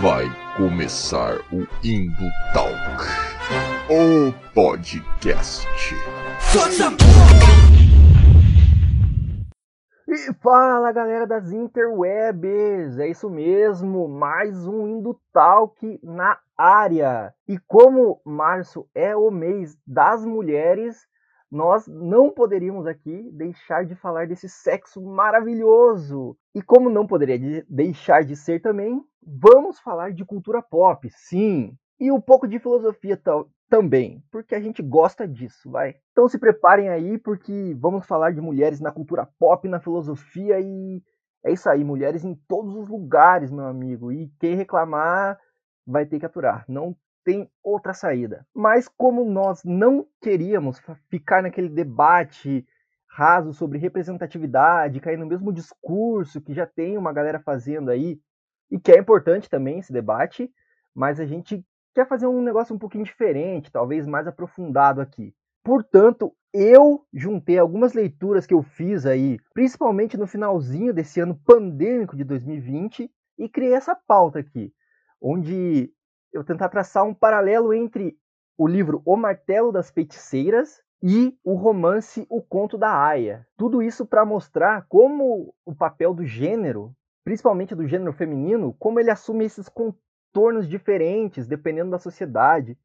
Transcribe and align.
Vai 0.00 0.24
começar 0.56 1.36
o 1.52 1.66
Indo 1.82 2.30
Talk, 2.52 3.04
o 3.88 4.32
podcast. 4.52 5.66
E 10.08 10.34
fala 10.42 10.92
galera 10.92 11.26
das 11.26 11.52
interwebs, 11.52 12.98
é 12.98 13.08
isso 13.08 13.30
mesmo, 13.30 14.08
mais 14.08 14.66
um 14.66 14.88
Indo 14.88 15.18
Talk 15.32 16.00
na 16.02 16.38
área. 16.56 17.32
E 17.46 17.58
como 17.58 18.20
março 18.24 18.88
é 18.94 19.14
o 19.14 19.30
mês 19.30 19.76
das 19.86 20.24
mulheres, 20.24 21.06
nós 21.50 21.86
não 21.86 22.30
poderíamos 22.30 22.84
aqui 22.84 23.30
deixar 23.32 23.84
de 23.84 23.94
falar 23.94 24.26
desse 24.26 24.48
sexo 24.48 25.00
maravilhoso. 25.00 26.36
E 26.52 26.60
como 26.60 26.90
não 26.90 27.06
poderia 27.06 27.38
de 27.38 27.64
deixar 27.68 28.24
de 28.24 28.34
ser 28.34 28.60
também, 28.60 29.00
vamos 29.26 29.78
falar 29.80 30.12
de 30.12 30.24
cultura 30.24 30.62
pop, 30.62 31.08
sim. 31.10 31.76
E 31.98 32.10
um 32.10 32.20
pouco 32.20 32.46
de 32.46 32.58
filosofia 32.58 33.20
também, 33.68 34.22
porque 34.30 34.54
a 34.54 34.60
gente 34.60 34.82
gosta 34.82 35.26
disso, 35.26 35.70
vai. 35.70 35.96
Então 36.12 36.28
se 36.28 36.38
preparem 36.38 36.88
aí, 36.88 37.18
porque 37.18 37.74
vamos 37.78 38.06
falar 38.06 38.32
de 38.32 38.40
mulheres 38.40 38.80
na 38.80 38.90
cultura 38.90 39.28
pop, 39.38 39.68
na 39.68 39.80
filosofia 39.80 40.60
e 40.60 41.02
é 41.44 41.52
isso 41.52 41.68
aí, 41.68 41.84
mulheres 41.84 42.24
em 42.24 42.34
todos 42.48 42.74
os 42.74 42.88
lugares, 42.88 43.50
meu 43.50 43.66
amigo. 43.66 44.10
E 44.10 44.32
quem 44.40 44.54
reclamar 44.54 45.38
vai 45.86 46.06
ter 46.06 46.18
que 46.18 46.26
aturar. 46.26 46.64
Não 46.66 46.96
tem 47.22 47.50
outra 47.62 47.92
saída. 47.92 48.46
Mas 48.54 48.88
como 48.88 49.24
nós 49.24 49.62
não 49.64 50.06
queríamos 50.20 50.80
ficar 51.10 51.42
naquele 51.42 51.68
debate 51.68 52.66
raso 53.08 53.52
sobre 53.52 53.78
representatividade, 53.78 55.00
cair 55.00 55.16
no 55.16 55.26
mesmo 55.26 55.52
discurso 55.52 56.40
que 56.40 56.52
já 56.52 56.66
tem 56.66 56.98
uma 56.98 57.12
galera 57.12 57.38
fazendo 57.38 57.90
aí, 57.90 58.18
e 58.74 58.80
que 58.80 58.90
é 58.90 58.98
importante 58.98 59.48
também 59.48 59.78
esse 59.78 59.92
debate, 59.92 60.52
mas 60.92 61.20
a 61.20 61.24
gente 61.24 61.64
quer 61.94 62.08
fazer 62.08 62.26
um 62.26 62.42
negócio 62.42 62.74
um 62.74 62.78
pouquinho 62.78 63.04
diferente, 63.04 63.70
talvez 63.70 64.04
mais 64.04 64.26
aprofundado 64.26 65.00
aqui. 65.00 65.32
Portanto, 65.62 66.34
eu 66.52 67.06
juntei 67.12 67.56
algumas 67.56 67.92
leituras 67.92 68.46
que 68.46 68.52
eu 68.52 68.64
fiz 68.64 69.06
aí, 69.06 69.38
principalmente 69.54 70.16
no 70.16 70.26
finalzinho 70.26 70.92
desse 70.92 71.20
ano 71.20 71.38
pandêmico 71.46 72.16
de 72.16 72.24
2020, 72.24 73.08
e 73.38 73.48
criei 73.48 73.74
essa 73.74 73.94
pauta 73.94 74.40
aqui, 74.40 74.74
onde 75.22 75.92
eu 76.32 76.42
tentar 76.42 76.68
traçar 76.68 77.04
um 77.04 77.14
paralelo 77.14 77.72
entre 77.72 78.18
o 78.58 78.66
livro 78.66 79.02
O 79.04 79.16
Martelo 79.16 79.70
das 79.70 79.88
Feiticeiras 79.88 80.82
e 81.00 81.38
o 81.44 81.54
romance 81.54 82.26
O 82.28 82.42
Conto 82.42 82.76
da 82.76 82.92
Aya. 82.92 83.46
Tudo 83.56 83.80
isso 83.80 84.04
para 84.04 84.24
mostrar 84.24 84.84
como 84.88 85.54
o 85.64 85.72
papel 85.72 86.12
do 86.12 86.26
gênero, 86.26 86.92
principalmente 87.24 87.74
do 87.74 87.88
gênero 87.88 88.12
feminino, 88.12 88.74
como 88.78 89.00
ele 89.00 89.10
assume 89.10 89.46
esses 89.46 89.68
contornos 89.68 90.68
diferentes 90.68 91.46
dependendo 91.46 91.90
da 91.90 91.98
sociedade 91.98 92.78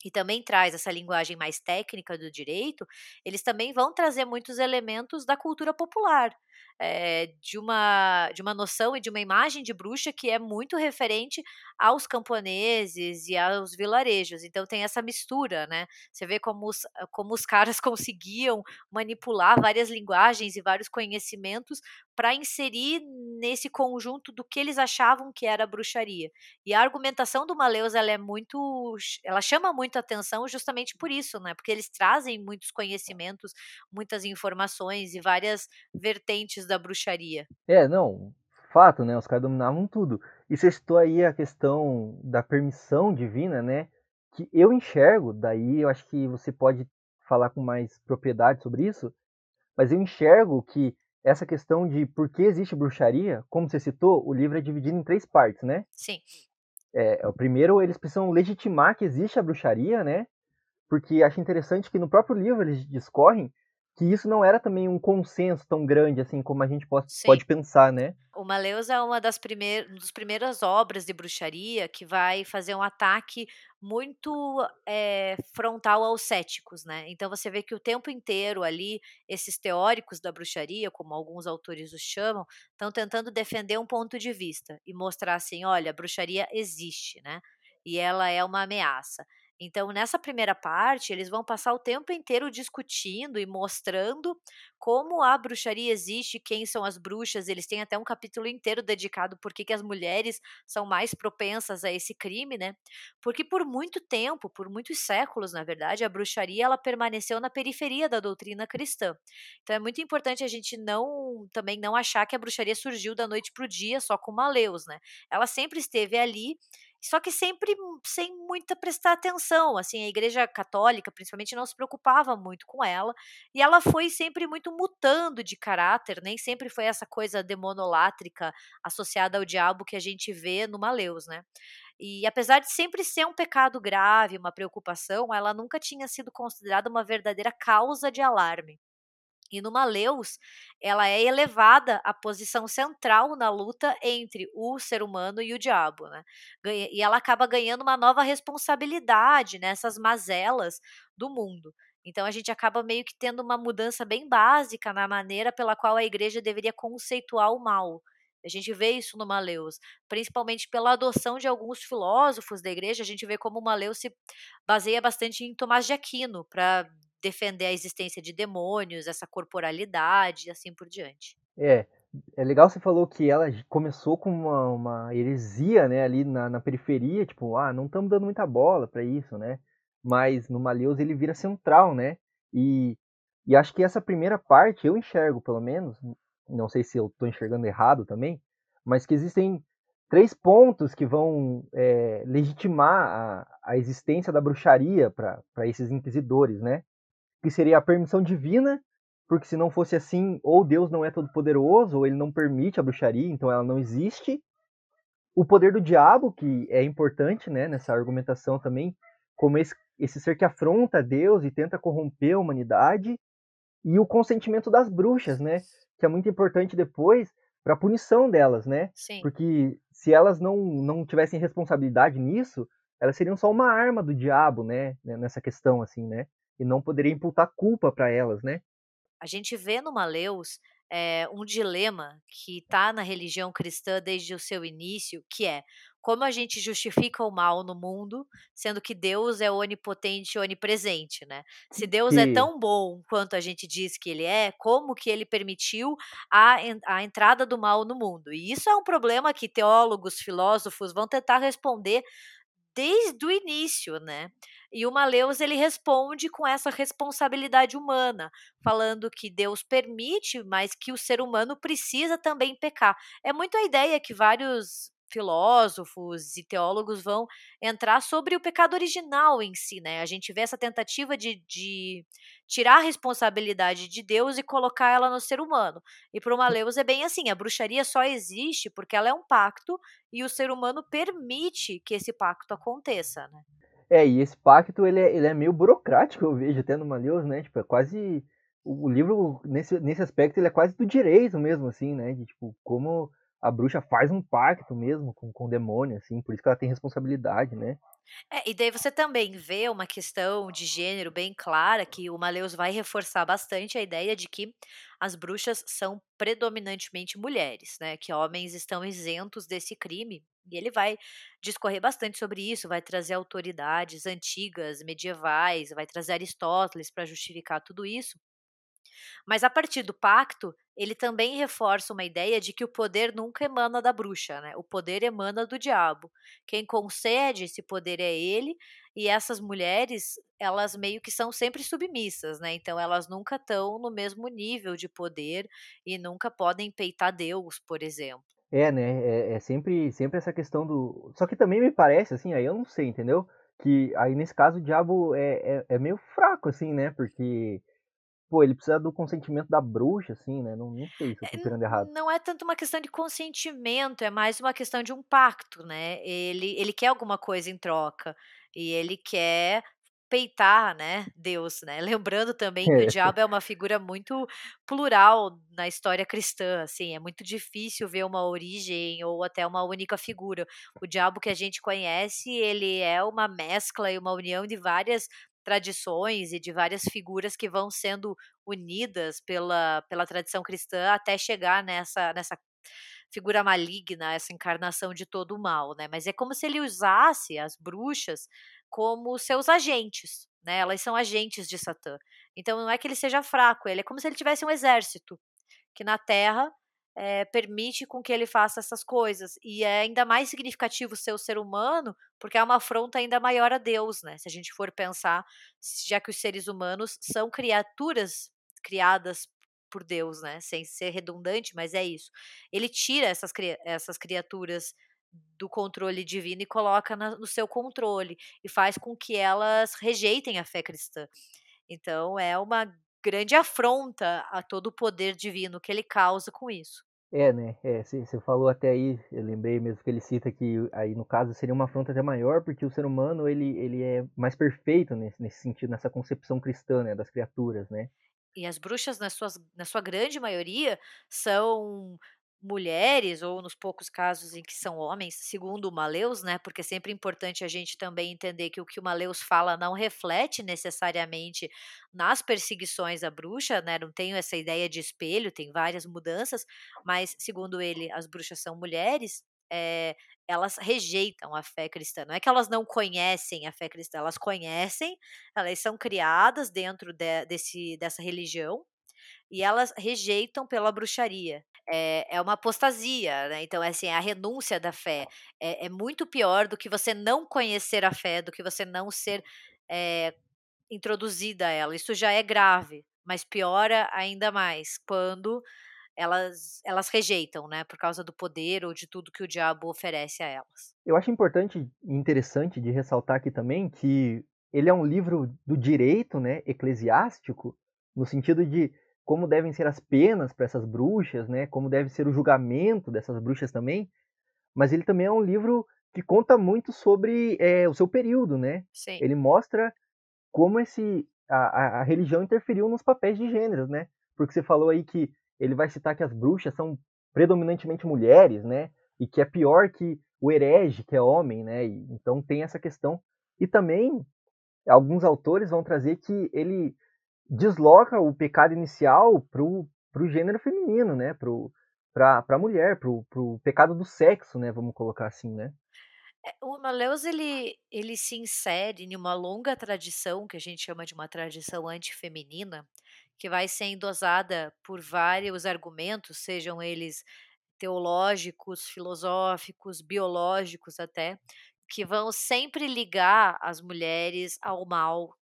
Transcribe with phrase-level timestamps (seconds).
[0.03, 2.85] e também traz essa linguagem mais técnica do direito,
[3.25, 6.35] eles também vão trazer muitos elementos da cultura popular
[6.79, 10.75] é, de, uma, de uma noção e de uma imagem de bruxa que é muito
[10.77, 11.41] referente
[11.77, 14.43] aos camponeses e aos vilarejos.
[14.43, 15.87] Então tem essa mistura, né?
[16.11, 16.81] Você vê como os,
[17.11, 21.79] como os caras conseguiam manipular várias linguagens e vários conhecimentos
[22.15, 23.01] para inserir
[23.39, 26.29] nesse conjunto do que eles achavam que era bruxaria.
[26.65, 31.39] E a argumentação do Maleus ela é muito, ela chama muito atenção justamente por isso,
[31.39, 31.53] né?
[31.53, 33.53] Porque eles trazem muitos conhecimentos,
[33.91, 37.47] muitas informações e várias vertentes da bruxaria.
[37.67, 38.33] É, não,
[38.73, 39.15] fato, né?
[39.17, 40.19] Os caras dominavam tudo.
[40.49, 43.87] E você citou aí a questão da permissão divina, né?
[44.31, 46.87] Que eu enxergo, daí eu acho que você pode
[47.27, 49.13] falar com mais propriedade sobre isso,
[49.77, 54.33] mas eu enxergo que essa questão de por que existe bruxaria, como você citou, o
[54.33, 55.85] livro é dividido em três partes, né?
[55.91, 56.19] Sim.
[56.93, 60.27] É, o primeiro, eles precisam legitimar que existe a bruxaria, né?
[60.89, 63.51] Porque acho interessante que no próprio livro eles discorrem
[63.95, 67.25] que isso não era também um consenso tão grande, assim, como a gente pode Sim.
[67.25, 68.15] pode pensar, né.
[68.35, 72.81] O Maleus é uma das primeir dos primeiras obras de bruxaria que vai fazer um
[72.83, 73.47] ataque
[73.81, 74.31] muito,
[74.87, 77.05] eh, frontal aos céticos, né.
[77.09, 81.93] Então você vê que o tempo inteiro ali, esses teóricos da bruxaria, como alguns autores
[81.93, 86.47] os chamam, estão tentando defender um ponto de vista e mostrar assim: "Olha, a bruxaria
[86.53, 87.41] existe, né,
[87.85, 89.25] e ela é uma ameaça".
[89.65, 94.37] Então nessa primeira parte, eles vão passar o tempo inteiro discutindo e mostrando
[94.79, 99.37] como a bruxaria existe, quem são as bruxas, eles têm até um capítulo inteiro dedicado
[99.37, 102.75] por que que as mulheres são mais propensas a esse crime, né.
[103.21, 108.09] Porque por muito tempo, por muitos séculos, na verdade, a bruxaria ela permaneceu na periferia
[108.09, 109.15] da doutrina cristã.
[109.61, 113.27] Então é muito importante a gente não também não achar que a bruxaria surgiu da
[113.27, 114.99] noite para o dia só com Maleus, né.
[115.31, 116.57] Ela sempre esteve ali,
[117.03, 122.35] só que sempre sem muita prestar atenção, assim, a igreja católica, principalmente, não se preocupava
[122.35, 123.13] muito com ela,
[123.53, 129.37] e ela foi sempre muito mutando de caráter, nem sempre foi essa coisa demonolátrica associada
[129.37, 131.43] ao diabo que a gente vê no Maleus, né.
[131.99, 136.89] E apesar de sempre ser um pecado grave, uma preocupação, ela nunca tinha sido considerada
[136.89, 138.79] uma verdadeira causa de alarme.
[139.53, 140.39] E no Maleus,
[140.81, 146.07] ela é elevada à posição central na luta entre o ser humano e o diabo,
[146.09, 146.23] né.
[146.65, 150.79] E ela acaba ganhando uma nova responsabilidade nessas mazelas
[151.15, 151.73] do mundo.
[152.05, 155.95] Então a gente acaba meio que tendo uma mudança bem básica na maneira pela qual
[155.95, 158.01] a igreja deveria conceituar o mal.
[158.45, 159.79] A gente vê isso no Maleus,
[160.09, 164.13] principalmente pela adoção de alguns filósofos da igreja, a gente vê como o Maleus se
[164.67, 166.85] baseia bastante em Tomás de Aquino, pra
[167.23, 171.35] defender a existência de demônios, essa corporalidade e assim por diante.
[171.57, 171.85] É,
[172.37, 176.59] é legal você falou que ela começou com uma uma heresia, né, ali na na
[176.59, 179.59] periferia, tipo: "Ah, não estamos dando muita bola pra isso", né.
[180.03, 182.17] Mas no Maleus ele vira central, né.
[182.53, 182.97] E
[183.45, 185.99] e acho que essa primeira parte eu enxergo pelo menos,
[186.49, 188.41] não sei se eu tô enxergando errado também,
[188.85, 189.61] mas que existem
[190.09, 196.83] 3 pontos que vão, eh, legitimar a a existência da bruxaria pra esses inquisidores, né.
[197.43, 198.81] Que seria a permissão divina,
[199.27, 202.79] porque se não fosse assim, ou Deus não é todo poderoso, ou ele não permite
[202.79, 204.41] a bruxaria, então ela não existe.
[205.35, 208.95] O poder do diabo, que é importante, né, nessa argumentação também,
[209.35, 213.19] como esse esse ser que afronta Deus e tenta corromper a humanidade.
[213.85, 215.59] E o consentimento das bruxas, né,
[215.99, 217.31] que é muito importante depois
[217.63, 218.89] pra punição delas, né.
[218.95, 219.21] Sim.
[219.21, 222.67] Porque se elas não não tivessem responsabilidade nisso,
[223.01, 226.27] elas seriam só uma arma do diabo, né, ne nessa questão, assim, né.
[226.59, 228.61] E não poderia imputar culpa pra elas, né.
[229.21, 230.59] A gente vê no Maleus,
[230.91, 235.63] eh, um dilema que tá na religião cristã desde o seu início, que é:
[236.01, 241.25] como a gente justifica o mal no mundo, sendo que Deus é onipotente e onipresente,
[241.25, 241.43] né.
[241.71, 245.09] Se Deus é Que tão bom quanto a gente diz que ele é, como que
[245.09, 245.95] ele permitiu
[246.31, 246.57] a
[246.87, 248.33] a entrada do mal no mundo?
[248.33, 252.03] E isso é um problema que teólogos, filósofos vão tentar responder
[252.75, 254.29] desde o início, né.
[254.73, 258.31] E o Maleus ele responde com essa responsabilidade humana,
[258.63, 262.97] falando que Deus permite, mas que o ser humano precisa também pecar.
[263.23, 267.27] É muito a ideia que vários filósofos e teólogos vão
[267.61, 270.01] entrar sobre o pecado original em si, né.
[270.01, 272.03] A gente vê essa tentativa de de
[272.47, 275.81] tirar a responsabilidade de Deus e colocar ela no ser humano.
[276.13, 279.23] E para o Maleus é bem assim, a bruxaria só existe porque ela é um
[279.23, 279.79] pacto
[280.11, 283.41] e o ser humano permite que esse pacto aconteça, né.
[283.93, 287.23] É, e esse pacto ele é ele é meio burocrático, eu vejo até no Maleus,
[287.25, 288.23] né, tipo, é quase
[288.63, 292.25] o o livro nesse nesse aspecto ele é quase do direito mesmo, assim, né, de
[292.25, 296.41] tipo, como a bruxa faz um pacto mesmo com com o demônio, assim, por isso
[296.41, 297.77] que ela tem responsabilidade, né.
[298.31, 302.53] É, e daí você também vê uma questão de gênero bem clara, que o Maleus
[302.55, 304.53] vai reforçar bastante a ideia de que
[304.99, 310.97] as bruxas são predominantemente mulheres, né, que homens estão isentos desse crime, e ele vai
[311.41, 317.85] discorrer bastante sobre isso, vai trazer autoridades antigas, medievais, vai trazer Aristóteles pra justificar tudo
[317.85, 318.17] isso.
[319.25, 323.45] Mas a partir do pacto, ele também reforça uma ideia de que o poder nunca
[323.45, 326.11] emana da bruxa, né, o poder emana do diabo.
[326.47, 328.55] Quem concede esse poder é ele,
[328.95, 333.91] e essas mulheres, elas meio que são sempre submissas, né, então elas nunca estão no
[333.91, 335.47] mesmo nível de poder
[335.85, 338.32] e nunca podem peitar Deus, por exemplo.
[338.55, 338.83] É, né,
[339.31, 342.53] é é sempre sempre essa questão do só que também me parece, assim, aí eu
[342.53, 343.27] não sei, entendeu,
[343.59, 347.63] que aí nesse caso o diabo é é é meio fraco, assim, né, porque,
[348.29, 351.29] pô, ele precisa do consentimento da bruxa, assim, né, não não sei se eu É,
[351.29, 351.91] tô n entendendo errado.
[351.95, 355.99] não é tanto uma questão de consentimento, é mais uma questão de um pacto, né,
[356.05, 358.15] ele ele quer alguma coisa em troca,
[358.55, 359.63] e ele quer
[360.09, 361.81] peitar, né, Deus, né.
[361.81, 362.87] Lembrando também que o É.
[362.87, 364.27] diabo é uma figura muito
[364.65, 369.97] plural na história cristã, assim, é muito difícil ver uma origem ou até uma única
[369.97, 370.45] figura.
[370.81, 375.07] O diabo que a gente conhece, ele é uma mescla e uma união de várias
[375.43, 381.61] tradições e de várias figuras que vão sendo unidas pela pela tradição cristã até chegar
[381.63, 382.37] nessa nessa
[383.13, 385.87] figura maligna, essa encarnação de todo o mal, né.
[385.89, 388.27] Mas é como se ele usasse as bruxas
[388.69, 391.97] como seus agentes, né, elas são agentes de Satã.
[392.35, 395.19] Então não é que ele seja fraco, ele é como se ele tivesse um exército,
[395.75, 396.51] que na Terra,
[396.95, 399.33] eh, permite com que ele faça essas coisas.
[399.43, 403.51] E é ainda mais significativo ser o ser humano, porque é uma afronta ainda maior
[403.53, 405.25] a Deus, né, se a gente for pensar,
[405.87, 408.31] já que os seres humanos são criaturas
[408.63, 409.27] criadas
[409.73, 412.11] por Deus, né, sem ser redundante, mas é isso.
[412.53, 414.75] Ele tira essas cria essas criaturas
[415.39, 420.39] do controle divino e coloca na no seu controle, e faz com que elas rejeitem
[420.39, 421.07] a fé cristã.
[421.69, 422.71] Então é uma
[423.05, 426.83] grande afronta a todo o poder divino que ele causa com isso.
[427.11, 430.55] É, né, é, você você falou até aí, eu lembrei mesmo que ele cita que
[430.71, 434.03] aí no caso seria uma afronta até maior, porque o ser humano ele ele é
[434.15, 437.89] mais perfeito nesse nesse sentido, nessa concepção cristã, né, das criaturas, né.
[438.35, 441.97] E as bruxas nas suas na sua grande maioria, são
[442.41, 446.63] mulheres ou nos poucos casos em que são homens, segundo o Maleus, né, porque é
[446.63, 451.49] sempre importante a gente também entender que o que o Maleus fala não reflete necessariamente
[451.93, 456.45] nas perseguições à bruxa, né, não tenho essa ideia de espelho, tem várias mudanças,
[456.85, 459.23] mas segundo ele as bruxas são mulheres,
[459.53, 459.95] eh,
[460.27, 464.17] elas rejeitam a fé cristã, não é que elas não conhecem a fé cristã, elas
[464.19, 464.97] conhecem,
[465.37, 468.65] elas são criadas dentro de desse dessa religião,
[469.31, 471.43] e elas rejeitam pela bruxaria.
[471.69, 475.07] É é uma apostasia, né, então é assim, é a renúncia da fé.
[475.41, 478.91] É é muito pior do que você não conhecer a fé, do que você não
[478.91, 479.23] ser,
[479.71, 480.13] eh,
[480.71, 485.43] introduzida a ela, isso já é grave, mas piora ainda mais quando
[485.97, 490.23] elas elas rejeitam, né, por causa do poder ou de tudo que o diabo oferece
[490.23, 490.73] a elas.
[490.85, 495.57] Eu acho importante e interessante de ressaltar aqui também que ele é um livro do
[495.57, 497.57] direito, né, eclesiástico,
[497.95, 498.71] no sentido de
[499.05, 503.17] como devem ser as penas para essas bruxas, né, como deve ser o julgamento dessas
[503.19, 503.89] bruxas também,
[504.55, 508.65] mas ele também é um livro que conta muito sobre, eh, o seu período, né.
[508.73, 509.01] Sim.
[509.01, 509.73] Ele mostra
[510.31, 514.69] como esse a a a religião interferiu nos papéis de gêneros, né, porque você falou
[514.69, 516.77] aí que ele vai citar que as bruxas são
[517.13, 521.87] predominantemente mulheres, né, e que é pior que o herege que é homem, né, e
[521.91, 522.99] então tem essa questão.
[523.39, 524.05] E também,
[524.67, 526.75] alguns autores vão trazer que ele
[527.29, 531.51] desloca o pecado inicial para o para o gênero feminino, né, para o
[531.93, 535.53] pra pra mulher, para o para o pecado do sexo, né, vamos colocar assim, né.
[536.25, 540.85] É, o Maleus ele ele se insere em uma longa tradição, que a gente chama
[540.85, 542.65] de uma tradição antifeminina,
[543.23, 547.05] que vai ser endosada por vários argumentos, sejam eles
[547.59, 551.17] teológicos, filosóficos, biológicos até,
[551.69, 555.15] que vão sempre ligar as mulheres ao mal,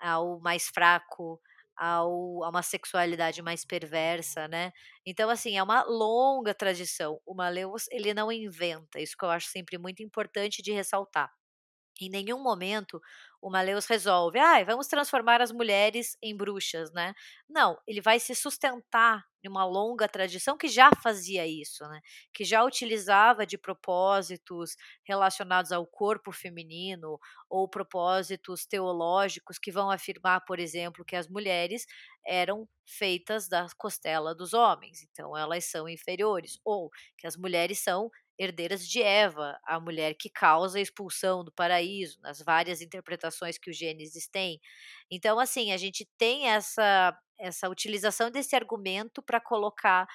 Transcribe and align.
ao 0.00 0.40
mais 0.40 0.68
fraco, 0.68 1.40
ao 1.76 2.44
a 2.44 2.50
uma 2.50 2.62
sexualidade 2.62 3.42
mais 3.42 3.64
perversa, 3.64 4.48
né. 4.48 4.72
Então 5.06 5.30
assim, 5.30 5.56
é 5.58 5.62
uma 5.62 5.84
longa 5.84 6.54
tradição, 6.54 7.20
o 7.26 7.34
Maleus 7.34 7.86
ele 7.90 8.14
não 8.14 8.32
inventa, 8.32 9.00
isso 9.00 9.16
que 9.18 9.24
eu 9.24 9.30
acho 9.30 9.48
sempre 9.48 9.78
muito 9.78 10.02
importante 10.02 10.62
de 10.62 10.72
ressaltar. 10.72 11.30
Em 12.00 12.08
nenhum 12.10 12.42
momento 12.42 13.00
o 13.40 13.50
Maleus 13.50 13.86
resolve: 13.86 14.38
"Ai, 14.38 14.64
vamos 14.64 14.86
transformar 14.88 15.40
as 15.42 15.52
mulheres 15.52 16.16
em 16.22 16.36
bruxas", 16.36 16.92
né. 16.92 17.14
Não, 17.48 17.78
ele 17.86 18.00
vai 18.00 18.18
se 18.20 18.34
sustentar 18.34 19.24
em 19.44 19.48
uma 19.48 19.64
longa 19.64 20.08
tradição 20.08 20.56
que 20.58 20.66
já 20.68 20.90
fazia 21.02 21.46
isso, 21.46 21.84
né, 21.88 22.00
que 22.34 22.44
já 22.44 22.64
utilizava 22.64 23.46
de 23.46 23.56
propósitos 23.56 24.76
relacionados 25.04 25.70
ao 25.72 25.86
corpo 25.86 26.32
feminino, 26.32 27.18
ou 27.48 27.68
propósitos 27.68 28.66
teológicos 28.66 29.58
que 29.58 29.70
vão 29.70 29.90
afirmar, 29.90 30.40
por 30.46 30.58
exemplo, 30.58 31.04
que 31.04 31.14
as 31.16 31.28
mulheres 31.28 31.86
eram 32.26 32.68
feitas 32.84 33.48
da 33.48 33.66
costela 33.78 34.34
dos 34.34 34.52
homens, 34.52 35.02
então 35.10 35.36
elas 35.36 35.64
são 35.66 35.88
inferiores, 35.88 36.58
ou 36.64 36.90
que 37.18 37.26
as 37.26 37.36
mulheres 37.36 37.78
são 37.80 38.10
herdeiras 38.38 38.86
de 38.88 39.02
Eva, 39.02 39.58
a 39.64 39.80
mulher 39.80 40.14
que 40.14 40.30
causa 40.30 40.78
a 40.78 40.82
expulsão 40.82 41.44
do 41.44 41.52
paraíso, 41.52 42.20
nas 42.22 42.40
várias 42.42 42.80
interpretações 42.82 43.58
que 43.58 43.70
o 43.70 43.72
Gênesis 43.74 44.28
tem. 44.28 44.60
Então 45.10 45.38
assim, 45.38 45.72
a 45.72 45.76
gente 45.76 46.08
tem 46.18 46.48
essa 46.48 47.16
essa 47.38 47.68
utilização 47.68 48.30
desse 48.30 48.56
argumento 48.56 49.22
para 49.22 49.38
colocar 49.40 50.06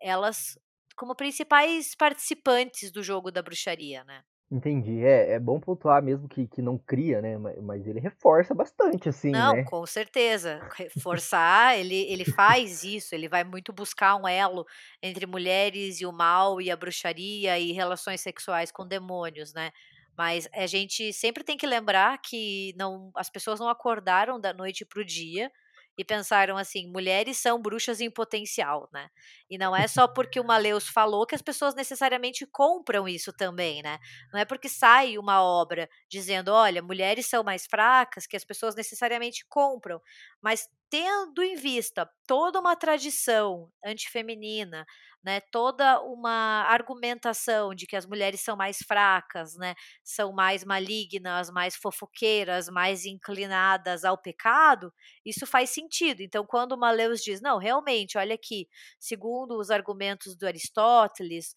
elas 0.00 0.58
como 0.96 1.14
principais 1.16 1.94
participantes 1.96 2.92
do 2.92 3.02
jogo 3.02 3.30
da 3.32 3.42
bruxaria, 3.42 4.04
né. 4.04 4.22
Entendi. 4.50 5.04
É, 5.04 5.32
é 5.34 5.38
bom 5.40 5.60
pontuar 5.60 6.02
mesmo 6.02 6.28
que 6.28 6.46
que 6.48 6.60
não 6.60 6.76
cria, 6.76 7.22
né, 7.22 7.38
ma 7.38 7.52
mas 7.62 7.86
ele 7.86 8.00
reforça 8.00 8.52
bastante, 8.54 9.08
assim, 9.08 9.32
Não, 9.32 9.56
né. 9.56 9.64
com 9.64 9.86
certeza, 9.86 10.66
reforçar, 10.74 11.78
ele 11.78 11.94
ele 12.10 12.24
faz 12.24 12.82
isso, 12.82 13.14
ele 13.14 13.28
vai 13.28 13.44
muito 13.44 13.72
buscar 13.72 14.16
um 14.16 14.26
elo 14.26 14.66
entre 15.00 15.24
mulheres 15.24 16.00
e 16.00 16.06
o 16.06 16.12
mal, 16.12 16.60
e 16.60 16.68
a 16.70 16.76
bruxaria, 16.76 17.56
e 17.58 17.70
relações 17.72 18.20
sexuais 18.20 18.72
com 18.72 18.84
demônios, 18.86 19.52
né. 19.54 19.70
Mas 20.18 20.48
a 20.52 20.66
gente 20.66 21.12
sempre 21.12 21.44
tem 21.44 21.56
que 21.56 21.66
lembrar 21.66 22.18
que 22.20 22.74
não 22.76 23.12
as 23.14 23.30
pessoas 23.30 23.60
não 23.60 23.68
acordaram 23.68 24.40
da 24.40 24.52
noite 24.52 24.84
para 24.84 25.00
o 25.00 25.04
dia, 25.04 25.50
e 25.98 26.04
pensaram 26.04 26.56
assim: 26.56 26.86
"Mulheres 26.90 27.38
são 27.38 27.60
bruxas 27.60 28.00
em 28.00 28.10
potencial", 28.10 28.88
né. 28.92 29.08
E 29.48 29.58
não 29.58 29.74
é 29.76 29.86
só 29.88 30.06
porque 30.08 30.40
o 30.40 30.44
Maleus 30.44 30.88
falou 30.88 31.26
que 31.26 31.34
as 31.34 31.42
pessoas 31.42 31.74
necessariamente 31.74 32.46
compram 32.46 33.08
isso 33.08 33.32
também, 33.32 33.82
né. 33.82 33.98
Não 34.32 34.40
é 34.40 34.44
porque 34.44 34.68
sai 34.68 35.18
uma 35.18 35.42
obra 35.42 35.88
dizendo: 36.08 36.48
"Olha, 36.52 36.82
mulheres 36.82 37.26
são 37.26 37.42
mais 37.44 37.66
fracas", 37.66 38.26
que 38.26 38.36
as 38.36 38.44
pessoas 38.44 38.74
necessariamente 38.74 39.44
compram, 39.48 40.00
mas 40.42 40.68
tendo 40.90 41.42
em 41.42 41.54
vista 41.56 42.08
toda 42.26 42.58
uma 42.60 42.74
tradição 42.76 43.70
antifeminina, 43.84 44.84
né, 45.22 45.40
toda 45.52 46.00
uma 46.02 46.64
argumentação 46.68 47.74
de 47.74 47.86
que 47.86 47.96
as 47.96 48.06
mulheres 48.06 48.40
são 48.40 48.56
mais 48.56 48.78
fracas, 48.78 49.54
né, 49.56 49.74
são 50.02 50.32
mais 50.32 50.64
malignas, 50.64 51.50
mais 51.50 51.76
fofoqueiras, 51.76 52.68
mais 52.68 53.04
inclinadas 53.04 54.04
ao 54.04 54.16
pecado, 54.16 54.92
isso 55.24 55.46
faz 55.46 55.70
sentido. 55.70 56.22
Então, 56.22 56.44
quando 56.46 56.78
Maleus 56.78 57.22
diz, 57.22 57.40
não, 57.40 57.58
realmente, 57.58 58.16
olha 58.16 58.34
aqui, 58.34 58.68
segundo 58.98 59.58
os 59.58 59.70
argumentos 59.70 60.36
do 60.36 60.46
Aristóteles, 60.46 61.54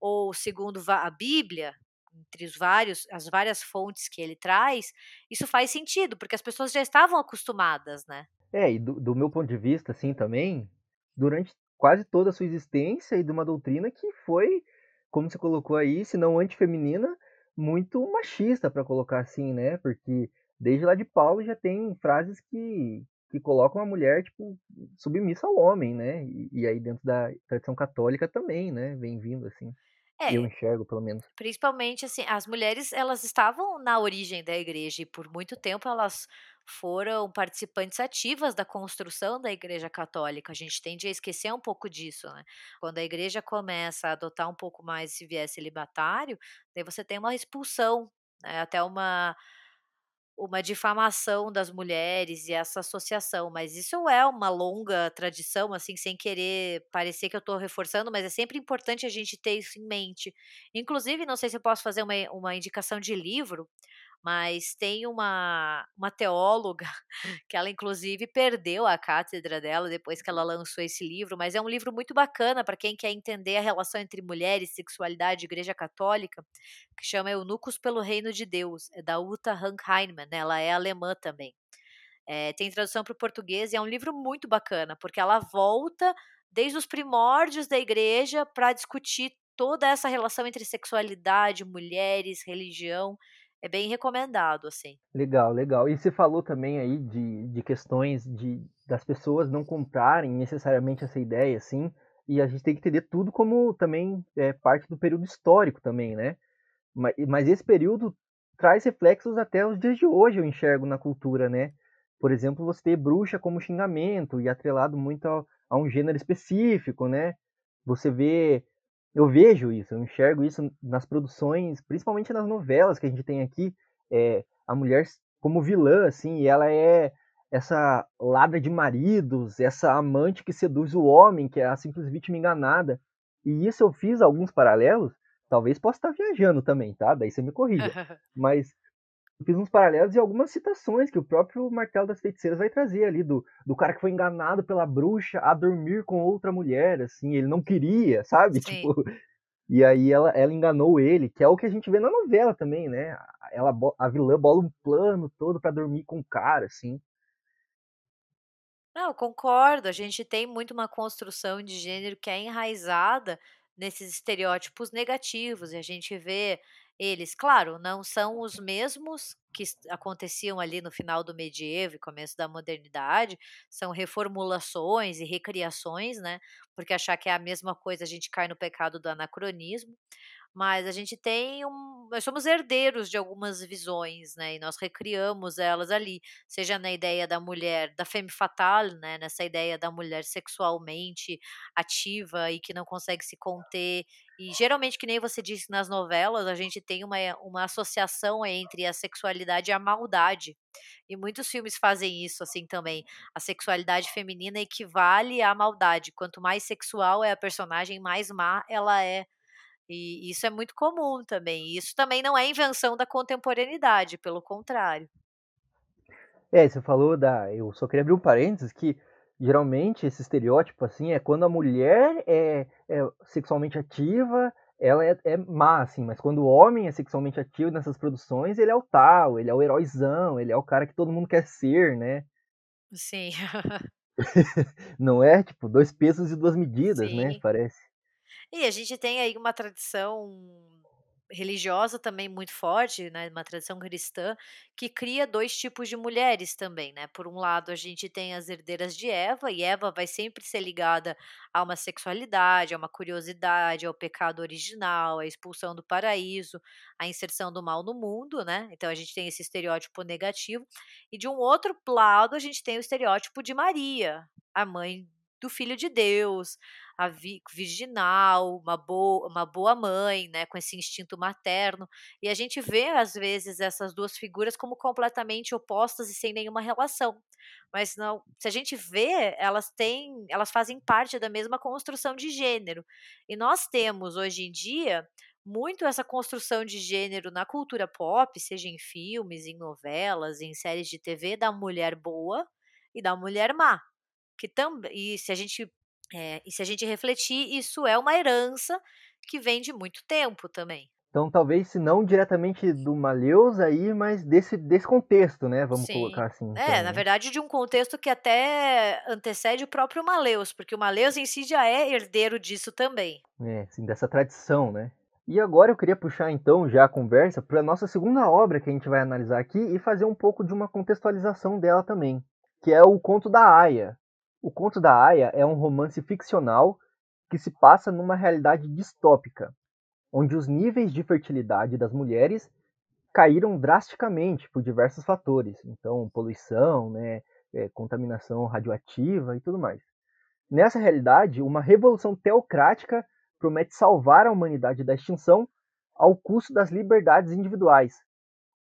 ou 0.00 0.34
segundo 0.34 0.82
a 0.88 1.10
Bíblia, 1.10 1.74
entre 2.14 2.44
os 2.44 2.56
vários, 2.56 3.06
as 3.10 3.28
várias 3.28 3.62
fontes 3.62 4.08
que 4.08 4.20
ele 4.20 4.36
traz, 4.36 4.92
isso 5.30 5.46
faz 5.46 5.70
sentido, 5.70 6.16
porque 6.16 6.34
as 6.34 6.42
pessoas 6.42 6.72
já 6.72 6.82
estavam 6.82 7.18
acostumadas, 7.18 8.06
né? 8.06 8.26
É, 8.52 8.72
e 8.72 8.78
do, 8.78 9.00
do 9.00 9.14
meu 9.14 9.28
ponto 9.28 9.48
de 9.48 9.56
vista, 9.56 9.92
assim, 9.92 10.14
também, 10.14 10.70
durante 11.16 11.52
quase 11.76 12.04
toda 12.04 12.30
a 12.30 12.32
sua 12.32 12.46
existência 12.46 13.16
e 13.16 13.22
de 13.22 13.30
uma 13.32 13.44
doutrina 13.44 13.90
que 13.90 14.10
foi, 14.24 14.62
como 15.10 15.30
você 15.30 15.38
colocou 15.38 15.76
aí, 15.76 16.04
se 16.04 16.16
não 16.16 16.38
antifeminina, 16.38 17.16
muito 17.56 18.10
machista, 18.12 18.70
para 18.70 18.84
colocar 18.84 19.20
assim, 19.20 19.52
né? 19.52 19.76
Porque 19.78 20.30
desde 20.58 20.84
lá 20.84 20.94
de 20.94 21.04
Paulo 21.04 21.42
já 21.44 21.54
tem 21.54 21.94
frases 21.96 22.40
que, 22.40 23.04
que 23.30 23.40
colocam 23.40 23.80
a 23.82 23.86
mulher, 23.86 24.22
tipo, 24.24 24.58
submissa 24.96 25.46
ao 25.46 25.56
homem, 25.56 25.94
né? 25.94 26.24
E, 26.24 26.48
e 26.52 26.66
aí 26.66 26.80
dentro 26.80 27.04
da 27.04 27.30
tradição 27.48 27.74
católica 27.74 28.26
também, 28.28 28.72
né? 28.72 28.96
Vem 28.96 29.18
vindo, 29.20 29.46
assim. 29.46 29.72
É, 30.20 30.32
Eu 30.36 30.44
enxergo, 30.46 30.84
pelo 30.84 31.00
menos. 31.00 31.24
principalmente 31.36 32.04
assim, 32.04 32.24
as 32.28 32.46
mulheres 32.46 32.92
elas 32.92 33.24
estavam 33.24 33.78
na 33.78 33.98
origem 33.98 34.44
da 34.44 34.56
igreja 34.56 35.02
e 35.02 35.06
por 35.06 35.28
muito 35.32 35.56
tempo 35.56 35.88
elas 35.88 36.26
foram 36.66 37.30
participantes 37.30 38.00
ativas 38.00 38.54
da 38.54 38.64
construção 38.64 39.40
da 39.40 39.52
igreja 39.52 39.90
católica. 39.90 40.52
A 40.52 40.54
gente 40.54 40.80
tende 40.82 41.06
a 41.06 41.10
esquecer 41.10 41.52
um 41.52 41.60
pouco 41.60 41.88
disso, 41.88 42.26
né? 42.32 42.44
Quando 42.80 42.98
a 42.98 43.02
igreja 43.04 43.42
começa 43.42 44.08
a 44.08 44.12
adotar 44.12 44.48
um 44.50 44.54
pouco 44.54 44.82
mais 44.84 45.12
esse 45.12 45.26
viés 45.26 45.52
celibatário, 45.52 46.38
daí 46.74 46.84
você 46.84 47.04
tem 47.04 47.18
uma 47.18 47.34
expulsão, 47.34 48.10
né? 48.42 48.60
Até 48.60 48.82
uma 48.82 49.36
uma 50.36 50.60
difamação 50.60 51.50
das 51.52 51.70
mulheres 51.70 52.48
e 52.48 52.52
essa 52.52 52.80
associação, 52.80 53.50
mas 53.50 53.76
isso 53.76 54.08
é 54.08 54.26
uma 54.26 54.48
longa 54.48 55.08
tradição, 55.12 55.72
assim, 55.72 55.96
sem 55.96 56.16
querer 56.16 56.84
parecer 56.90 57.28
que 57.28 57.36
eu 57.36 57.38
estou 57.38 57.56
reforçando, 57.56 58.10
mas 58.10 58.24
é 58.24 58.28
sempre 58.28 58.58
importante 58.58 59.06
a 59.06 59.08
gente 59.08 59.36
ter 59.40 59.58
isso 59.58 59.78
em 59.78 59.86
mente. 59.86 60.34
Inclusive, 60.74 61.24
não 61.24 61.36
sei 61.36 61.48
se 61.50 61.56
eu 61.56 61.60
posso 61.60 61.84
fazer 61.84 62.02
uma, 62.02 62.14
uma 62.32 62.54
indicação 62.56 62.98
de 62.98 63.14
livro, 63.14 63.68
mas 64.24 64.74
tem 64.74 65.06
uma, 65.06 65.86
uma 65.96 66.10
teóloga 66.10 66.86
que 67.48 67.56
ela 67.56 67.68
inclusive 67.68 68.26
perdeu 68.26 68.86
a 68.86 68.96
cátedra 68.96 69.60
dela 69.60 69.88
depois 69.88 70.22
que 70.22 70.30
ela 70.30 70.42
lançou 70.42 70.82
esse 70.82 71.06
livro, 71.06 71.36
mas 71.36 71.54
é 71.54 71.60
um 71.60 71.68
livro 71.68 71.92
muito 71.92 72.14
bacana 72.14 72.64
para 72.64 72.76
quem 72.76 72.96
quer 72.96 73.10
entender 73.10 73.56
a 73.58 73.60
relação 73.60 74.00
entre 74.00 74.22
mulheres, 74.22 74.74
sexualidade 74.74 75.44
e 75.44 75.46
igreja 75.46 75.74
católica, 75.74 76.44
que 76.98 77.06
chama 77.06 77.30
Eunucos 77.30 77.76
pelo 77.78 78.00
Reino 78.00 78.32
de 78.32 78.46
Deus, 78.46 78.90
é 78.94 79.02
da 79.02 79.20
Uta 79.20 79.52
Hank 79.52 79.82
Heinemann, 79.88 80.26
né, 80.30 80.38
ela 80.38 80.58
é 80.58 80.72
alemã 80.72 81.14
também. 81.20 81.54
É, 82.26 82.52
tem 82.54 82.70
tradução 82.70 83.04
para 83.04 83.12
o 83.12 83.16
português 83.16 83.72
e 83.72 83.76
é 83.76 83.80
um 83.80 83.86
livro 83.86 84.12
muito 84.14 84.48
bacana, 84.48 84.96
porque 84.96 85.20
ela 85.20 85.40
volta 85.40 86.14
desde 86.50 86.78
os 86.78 86.86
primórdios 86.86 87.66
da 87.66 87.78
igreja 87.78 88.46
para 88.46 88.72
discutir 88.72 89.32
toda 89.56 89.86
essa 89.88 90.08
relação 90.08 90.46
entre 90.46 90.64
sexualidade, 90.64 91.64
mulheres, 91.64 92.42
religião 92.46 93.18
é 93.64 93.68
bem 93.68 93.88
recomendado, 93.88 94.68
assim. 94.68 94.98
Legal, 95.14 95.50
legal. 95.50 95.88
E 95.88 95.96
você 95.96 96.10
falou 96.10 96.42
também 96.42 96.78
aí 96.78 96.98
de, 96.98 97.48
de 97.48 97.62
questões 97.62 98.22
de 98.22 98.62
das 98.86 99.02
pessoas 99.02 99.50
não 99.50 99.64
comprarem 99.64 100.30
necessariamente 100.30 101.02
essa 101.02 101.18
ideia, 101.18 101.56
assim, 101.56 101.90
e 102.28 102.42
a 102.42 102.46
gente 102.46 102.62
tem 102.62 102.74
que 102.74 102.80
entender 102.80 103.08
tudo 103.10 103.32
como 103.32 103.72
também 103.72 104.22
é, 104.36 104.52
parte 104.52 104.86
do 104.86 104.98
período 104.98 105.24
histórico 105.24 105.80
também, 105.80 106.14
né? 106.14 106.36
Mas, 106.94 107.14
mas 107.26 107.48
esse 107.48 107.64
período 107.64 108.14
traz 108.58 108.84
reflexos 108.84 109.38
até 109.38 109.66
os 109.66 109.80
dias 109.80 109.96
de 109.96 110.04
hoje, 110.04 110.38
eu 110.38 110.44
enxergo 110.44 110.84
na 110.84 110.98
cultura, 110.98 111.48
né? 111.48 111.72
Por 112.20 112.30
exemplo, 112.30 112.66
você 112.66 112.82
ter 112.82 112.96
bruxa 112.98 113.38
como 113.38 113.62
xingamento 113.62 114.42
e 114.42 114.46
atrelado 114.46 114.94
muito 114.94 115.26
a, 115.26 115.42
a 115.70 115.78
um 115.78 115.88
gênero 115.88 116.18
específico, 116.18 117.08
né? 117.08 117.32
Você 117.86 118.10
vê 118.10 118.62
eu 119.14 119.28
vejo 119.28 119.70
isso, 119.70 119.94
eu 119.94 120.02
enxergo 120.02 120.44
isso 120.44 120.70
nas 120.82 121.04
produções, 121.04 121.80
principalmente 121.80 122.32
nas 122.32 122.46
novelas 122.46 122.98
que 122.98 123.06
a 123.06 123.08
gente 123.08 123.22
tem 123.22 123.42
aqui, 123.42 123.72
é, 124.10 124.44
a 124.66 124.74
mulher 124.74 125.06
como 125.40 125.62
vilã, 125.62 126.06
assim, 126.06 126.38
e 126.38 126.46
ela 126.48 126.70
é 126.70 127.12
essa 127.50 128.04
ladra 128.20 128.60
de 128.60 128.68
maridos, 128.68 129.60
essa 129.60 129.92
amante 129.92 130.42
que 130.42 130.52
seduz 130.52 130.94
o 130.94 131.04
homem, 131.04 131.48
que 131.48 131.60
é 131.60 131.66
a 131.66 131.76
simples 131.76 132.08
vítima 132.08 132.36
enganada. 132.36 133.00
E 133.44 133.66
isso 133.66 133.84
eu 133.84 133.92
fiz 133.92 134.20
alguns 134.20 134.50
paralelos, 134.50 135.12
talvez 135.48 135.78
possa 135.78 135.98
estar 135.98 136.12
viajando 136.12 136.62
também, 136.62 136.94
tá? 136.94 137.14
Daí 137.14 137.30
você 137.30 137.40
me 137.42 137.52
corrija. 137.52 137.84
Mas 138.34 138.74
eu 139.40 139.46
fiz 139.46 139.56
uns 139.56 139.68
paralelos 139.68 140.14
e 140.14 140.18
algumas 140.18 140.50
citações 140.50 141.10
que 141.10 141.18
o 141.18 141.24
próprio 141.24 141.70
Martelo 141.70 142.06
das 142.06 142.20
Feiticeiras 142.20 142.58
vai 142.58 142.70
trazer 142.70 143.04
ali, 143.04 143.22
do, 143.22 143.44
do 143.66 143.74
cara 143.74 143.92
que 143.92 144.00
foi 144.00 144.10
enganado 144.10 144.62
pela 144.62 144.86
bruxa 144.86 145.40
a 145.40 145.52
dormir 145.54 146.04
com 146.04 146.22
outra 146.22 146.52
mulher, 146.52 147.02
assim, 147.02 147.34
ele 147.34 147.48
não 147.48 147.62
queria, 147.62 148.22
sabe? 148.24 148.60
Sim. 148.62 148.76
Tipo, 148.76 149.04
e 149.68 149.84
aí 149.84 150.12
ela, 150.12 150.30
ela 150.30 150.52
enganou 150.52 151.00
ele, 151.00 151.28
que 151.28 151.42
é 151.42 151.48
o 151.48 151.56
que 151.56 151.66
a 151.66 151.70
gente 151.70 151.90
vê 151.90 151.98
na 151.98 152.10
novela 152.10 152.54
também, 152.54 152.88
né? 152.88 153.18
Ela, 153.50 153.74
a 153.98 154.08
vilã 154.08 154.38
bola 154.38 154.62
um 154.62 154.70
plano 154.82 155.30
todo 155.38 155.60
para 155.60 155.70
dormir 155.70 156.04
com 156.04 156.20
o 156.20 156.24
cara, 156.24 156.66
assim. 156.66 157.00
Não, 158.94 159.12
concordo. 159.12 159.88
A 159.88 159.92
gente 159.92 160.24
tem 160.24 160.46
muito 160.46 160.72
uma 160.72 160.86
construção 160.86 161.60
de 161.60 161.74
gênero 161.76 162.16
que 162.16 162.30
é 162.30 162.38
enraizada 162.38 163.38
nesses 163.76 164.12
estereótipos 164.12 164.92
negativos, 164.92 165.72
e 165.72 165.76
a 165.76 165.82
gente 165.82 166.16
vê 166.16 166.60
eles, 166.98 167.34
claro, 167.34 167.78
não 167.78 168.02
são 168.04 168.40
os 168.40 168.58
mesmos 168.58 169.36
que 169.52 169.64
aconteciam 169.88 170.58
ali 170.60 170.80
no 170.80 170.90
final 170.90 171.22
do 171.24 171.34
medievo 171.34 171.94
e 171.96 171.98
começo 171.98 172.36
da 172.36 172.48
modernidade, 172.48 173.38
são 173.70 173.90
reformulações 173.92 175.18
e 175.20 175.24
recriações, 175.24 176.18
né? 176.20 176.40
Porque 176.74 176.92
achar 176.94 177.16
que 177.16 177.28
é 177.28 177.32
a 177.34 177.38
mesma 177.38 177.74
coisa 177.74 178.04
a 178.04 178.06
gente 178.06 178.30
cai 178.30 178.48
no 178.48 178.56
pecado 178.56 178.98
do 179.00 179.08
anacronismo 179.08 179.96
mas 180.54 180.86
a 180.86 180.92
gente 180.92 181.16
tem 181.16 181.64
um 181.66 181.94
nós 182.10 182.22
somos 182.22 182.46
herdeiros 182.46 183.10
de 183.10 183.16
algumas 183.16 183.60
visões, 183.64 184.36
né, 184.36 184.54
e 184.56 184.58
nós 184.60 184.76
recriamos 184.80 185.58
elas 185.58 185.90
ali, 185.90 186.20
seja 186.46 186.78
na 186.78 186.92
ideia 186.92 187.26
da 187.26 187.40
mulher, 187.40 187.92
da 187.96 188.04
femme 188.04 188.30
fatale, 188.30 188.94
né, 189.00 189.18
nessa 189.18 189.42
ideia 189.42 189.76
da 189.78 189.90
mulher 189.90 190.22
sexualmente 190.22 191.40
ativa 191.74 192.52
e 192.52 192.60
que 192.60 192.74
não 192.74 192.84
consegue 192.84 193.24
se 193.24 193.36
conter, 193.36 194.04
e 194.38 194.52
geralmente, 194.52 194.98
que 194.98 195.06
nem 195.06 195.20
você 195.20 195.40
disse 195.42 195.70
nas 195.70 195.88
novelas, 195.88 196.46
a 196.46 196.54
gente 196.54 196.80
tem 196.80 197.04
uma 197.04 197.16
uma 197.42 197.64
associação 197.64 198.44
entre 198.44 198.86
a 198.86 198.92
sexualidade 198.92 199.70
e 199.70 199.74
a 199.74 199.78
maldade, 199.78 200.56
e 201.08 201.16
muitos 201.16 201.48
filmes 201.48 201.76
fazem 201.76 202.24
isso, 202.24 202.42
assim, 202.42 202.66
também, 202.66 203.04
a 203.34 203.40
sexualidade 203.40 204.10
feminina 204.10 204.58
equivale 204.58 205.42
à 205.42 205.54
maldade, 205.54 206.12
quanto 206.12 206.40
mais 206.40 206.64
sexual 206.64 207.22
é 207.24 207.32
a 207.32 207.36
personagem, 207.36 208.00
mais 208.00 208.30
má 208.30 208.64
ela 208.68 209.02
é. 209.02 209.26
E 209.88 210.30
isso 210.30 210.46
é 210.46 210.50
muito 210.50 210.74
comum 210.74 211.24
também, 211.24 211.76
isso 211.76 211.94
também 211.94 212.22
não 212.22 212.36
é 212.38 212.46
invenção 212.48 212.96
da 212.96 213.06
contemporaneidade, 213.06 214.18
pelo 214.18 214.40
contrário. 214.42 215.08
É, 216.50 216.68
você 216.68 216.80
falou 216.80 217.16
da. 217.16 217.52
Eu 217.52 217.72
só 217.72 217.86
queria 217.86 218.02
abrir 218.02 218.12
um 218.12 218.18
parênteses 218.18 218.72
que 218.72 218.96
geralmente 219.40 220.06
esse 220.06 220.22
estereótipo 220.22 220.84
assim 220.84 221.12
é 221.12 221.18
quando 221.18 221.44
a 221.44 221.48
mulher 221.48 222.22
é, 222.26 222.66
é 222.88 223.00
sexualmente 223.24 223.78
ativa, 223.78 224.52
ela 224.78 225.04
é, 225.04 225.16
é 225.24 225.36
má, 225.36 225.82
assim, 225.82 226.04
mas 226.04 226.20
quando 226.20 226.38
o 226.38 226.46
homem 226.46 226.86
é 226.88 226.92
sexualmente 226.92 227.40
ativo 227.40 227.70
nessas 227.70 227.96
produções, 227.96 228.58
ele 228.58 228.70
é 228.70 228.74
o 228.74 228.82
tal, 228.82 229.38
ele 229.38 229.50
é 229.50 229.54
o 229.54 229.62
heróizão, 229.62 230.38
ele 230.38 230.52
é 230.52 230.56
o 230.56 230.62
cara 230.62 230.86
que 230.86 230.94
todo 230.94 231.12
mundo 231.12 231.28
quer 231.28 231.46
ser, 231.46 231.96
né? 231.96 232.24
Sim. 232.92 233.30
Não 234.98 235.22
é? 235.22 235.42
Tipo, 235.42 235.68
dois 235.68 235.92
pesos 235.92 236.30
e 236.30 236.36
duas 236.36 236.56
medidas, 236.56 237.12
né? 237.12 237.32
Sim. 237.32 237.40
Parece. 237.40 237.78
E 238.52 238.64
a 238.64 238.70
gente 238.70 238.96
tem 238.98 239.20
aí 239.20 239.36
uma 239.36 239.52
tradição 239.52 240.30
religiosa 241.30 241.98
também 241.98 242.28
muito 242.28 242.52
forte, 242.52 243.10
né, 243.10 243.28
uma 243.30 243.44
tradição 243.44 243.78
cristã, 243.78 244.36
que 244.76 244.88
cria 244.88 245.26
2 245.26 245.56
tipos 245.56 245.88
de 245.88 245.96
mulheres 245.96 246.54
também, 246.56 246.92
né. 246.92 247.06
Por 247.08 247.26
um 247.26 247.34
lado, 247.36 247.70
a 247.72 247.76
gente 247.76 248.08
tem 248.08 248.34
as 248.34 248.48
herdeiras 248.48 248.96
de 248.96 249.08
Eva, 249.10 249.50
e 249.50 249.62
Eva 249.62 249.90
vai 249.90 250.06
sempre 250.06 250.44
ser 250.44 250.60
ligada 250.60 251.16
a 251.52 251.62
uma 251.62 251.76
sexualidade, 251.76 252.74
a 252.74 252.78
uma 252.78 252.88
curiosidade, 252.88 253.86
ao 253.86 253.94
pecado 253.94 254.40
original, 254.40 255.18
à 255.18 255.26
expulsão 255.26 255.74
do 255.74 255.82
paraíso, 255.82 256.60
à 256.98 257.06
inserção 257.06 257.52
do 257.52 257.62
mal 257.62 257.82
no 257.82 257.94
mundo, 257.94 258.44
né. 258.44 258.68
Então 258.72 258.90
a 258.90 258.94
gente 258.94 259.14
tem 259.14 259.26
esse 259.28 259.42
estereótipo 259.42 260.02
negativo. 260.02 260.66
E 261.12 261.18
de 261.18 261.28
um 261.28 261.36
outro 261.36 261.76
lado, 261.88 262.34
a 262.34 262.38
gente 262.38 262.62
tem 262.62 262.76
o 262.76 262.80
estereótipo 262.80 263.42
de 263.42 263.54
Maria, 263.54 264.28
a 264.54 264.64
mãe 264.66 265.06
do 265.40 265.48
filho 265.50 265.76
de 265.76 265.88
Deus, 265.88 266.58
a 266.96 267.08
vi, 267.08 267.42
virginal, 267.52 268.58
uma 268.58 268.76
boa, 268.76 269.28
uma 269.28 269.44
boa 269.44 269.74
mãe, 269.74 270.28
né, 270.28 270.46
com 270.46 270.56
esse 270.56 270.76
instinto 270.76 271.18
materno. 271.18 271.88
E 272.22 272.28
a 272.28 272.34
gente 272.34 272.60
vê 272.60 272.88
às 272.90 273.14
vezes 273.14 273.60
essas 273.60 273.94
duas 273.94 274.16
figuras 274.16 274.56
como 274.56 274.76
completamente 274.76 275.54
opostas 275.54 276.08
e 276.10 276.14
sem 276.14 276.32
nenhuma 276.32 276.60
relação. 276.60 277.20
Mas 277.72 277.96
não, 277.96 278.22
se 278.38 278.48
a 278.48 278.50
gente 278.50 278.76
vê, 278.76 279.34
elas 279.38 279.70
têm, 279.76 280.24
elas 280.30 280.50
fazem 280.50 280.80
parte 280.80 281.18
da 281.18 281.28
mesma 281.28 281.58
construção 281.58 282.14
de 282.14 282.30
gênero. 282.30 282.84
E 283.28 283.36
nós 283.36 283.66
temos 283.66 284.16
hoje 284.16 284.44
em 284.44 284.52
dia 284.52 285.06
muito 285.44 285.84
essa 285.84 286.02
construção 286.02 286.64
de 286.64 286.78
gênero 286.78 287.30
na 287.30 287.44
cultura 287.44 287.86
pop, 287.86 288.38
seja 288.40 288.68
em 288.68 288.78
filmes, 288.78 289.46
em 289.46 289.56
novelas, 289.58 290.40
em 290.40 290.54
séries 290.54 290.88
de 290.88 290.98
TV, 290.98 291.36
da 291.36 291.52
mulher 291.52 291.94
boa 291.94 292.46
e 292.94 293.02
da 293.02 293.14
mulher 293.14 293.52
má. 293.52 293.80
Que 294.38 294.48
também, 294.48 294.90
e 294.94 295.18
se 295.18 295.32
a 295.32 295.34
gente 295.34 295.70
é, 296.14 296.42
e 296.44 296.52
se 296.52 296.62
a 296.62 296.64
gente 296.64 296.84
refletir, 296.84 297.56
isso 297.56 297.86
é 297.86 297.98
uma 297.98 298.14
herança 298.14 298.80
que 299.28 299.40
vem 299.40 299.60
de 299.60 299.72
muito 299.72 300.00
tempo 300.06 300.48
também. 300.48 300.88
Então, 301.14 301.30
talvez, 301.30 301.68
se 301.68 301.78
não 301.78 302.04
diretamente 302.04 302.72
do 302.72 302.92
Maleus 302.92 303.60
aí, 303.60 303.94
mas 303.94 304.24
desse, 304.24 304.56
desse 304.56 304.84
contexto, 304.84 305.48
né? 305.48 305.64
Vamos 305.64 305.86
Sim. 305.86 305.92
colocar 305.92 306.26
assim. 306.26 306.52
É, 306.56 306.62
então, 306.62 306.74
na 306.78 306.82
né? 306.82 306.92
verdade, 306.92 307.30
de 307.30 307.38
um 307.38 307.46
contexto 307.46 307.96
que 307.96 308.10
até 308.10 309.00
antecede 309.08 309.62
o 309.62 309.68
próprio 309.68 310.04
Maleus, 310.04 310.52
porque 310.52 310.74
o 310.74 310.78
Maleus 310.78 311.16
em 311.16 311.24
si 311.24 311.44
já 311.44 311.64
é 311.64 311.92
herdeiro 311.92 312.36
disso 312.40 312.72
também. 312.72 313.20
É, 313.40 313.60
assim, 313.60 313.86
dessa 313.86 314.08
tradição, 314.08 314.72
né? 314.72 314.90
E 315.26 315.38
agora 315.38 315.70
eu 315.70 315.76
queria 315.76 315.94
puxar 315.94 316.32
então 316.32 316.68
já 316.68 316.84
a 316.84 316.88
conversa 316.88 317.40
para 317.40 317.60
a 317.60 317.62
nossa 317.62 317.86
segunda 317.86 318.28
obra 318.28 318.60
que 318.60 318.68
a 318.68 318.72
gente 318.72 318.88
vai 318.88 319.00
analisar 319.00 319.38
aqui 319.38 319.58
e 319.58 319.78
fazer 319.78 320.04
um 320.04 320.14
pouco 320.16 320.44
de 320.44 320.52
uma 320.52 320.66
contextualização 320.66 321.60
dela 321.60 321.84
também, 321.84 322.22
que 322.60 322.72
é 322.72 322.82
o 322.82 322.98
Conto 322.98 323.30
da 323.30 323.56
Aya. 323.56 323.96
O 324.44 324.50
Conto 324.50 324.78
da 324.78 324.94
Aya 324.94 325.30
é 325.32 325.46
um 325.46 325.54
romance 325.54 326.02
ficcional 326.02 326.78
que 327.30 327.38
se 327.38 327.50
passa 327.50 327.90
numa 327.90 328.14
realidade 328.14 328.68
distópica, 328.68 329.50
onde 330.12 330.36
os 330.36 330.46
níveis 330.46 330.92
de 330.92 331.02
fertilidade 331.02 331.78
das 331.78 331.94
mulheres 331.94 332.52
caíram 333.10 333.58
drasticamente 333.58 334.50
por 334.50 334.62
diversos 334.62 335.02
fatores, 335.02 335.58
então 335.64 336.10
poluição, 336.10 336.90
né, 336.90 337.22
é, 337.54 337.70
contaminação 337.70 338.44
radioativa 338.44 339.34
e 339.34 339.40
tudo 339.40 339.58
mais. 339.58 339.82
Nessa 340.50 340.78
realidade, 340.78 341.40
uma 341.40 341.62
revolução 341.62 342.14
teocrática 342.14 343.02
promete 343.38 343.74
salvar 343.74 344.26
a 344.26 344.30
humanidade 344.30 344.84
da 344.84 344.92
extinção 344.92 345.48
ao 345.94 346.14
custo 346.14 346.52
das 346.52 346.70
liberdades 346.70 347.32
individuais, 347.32 347.94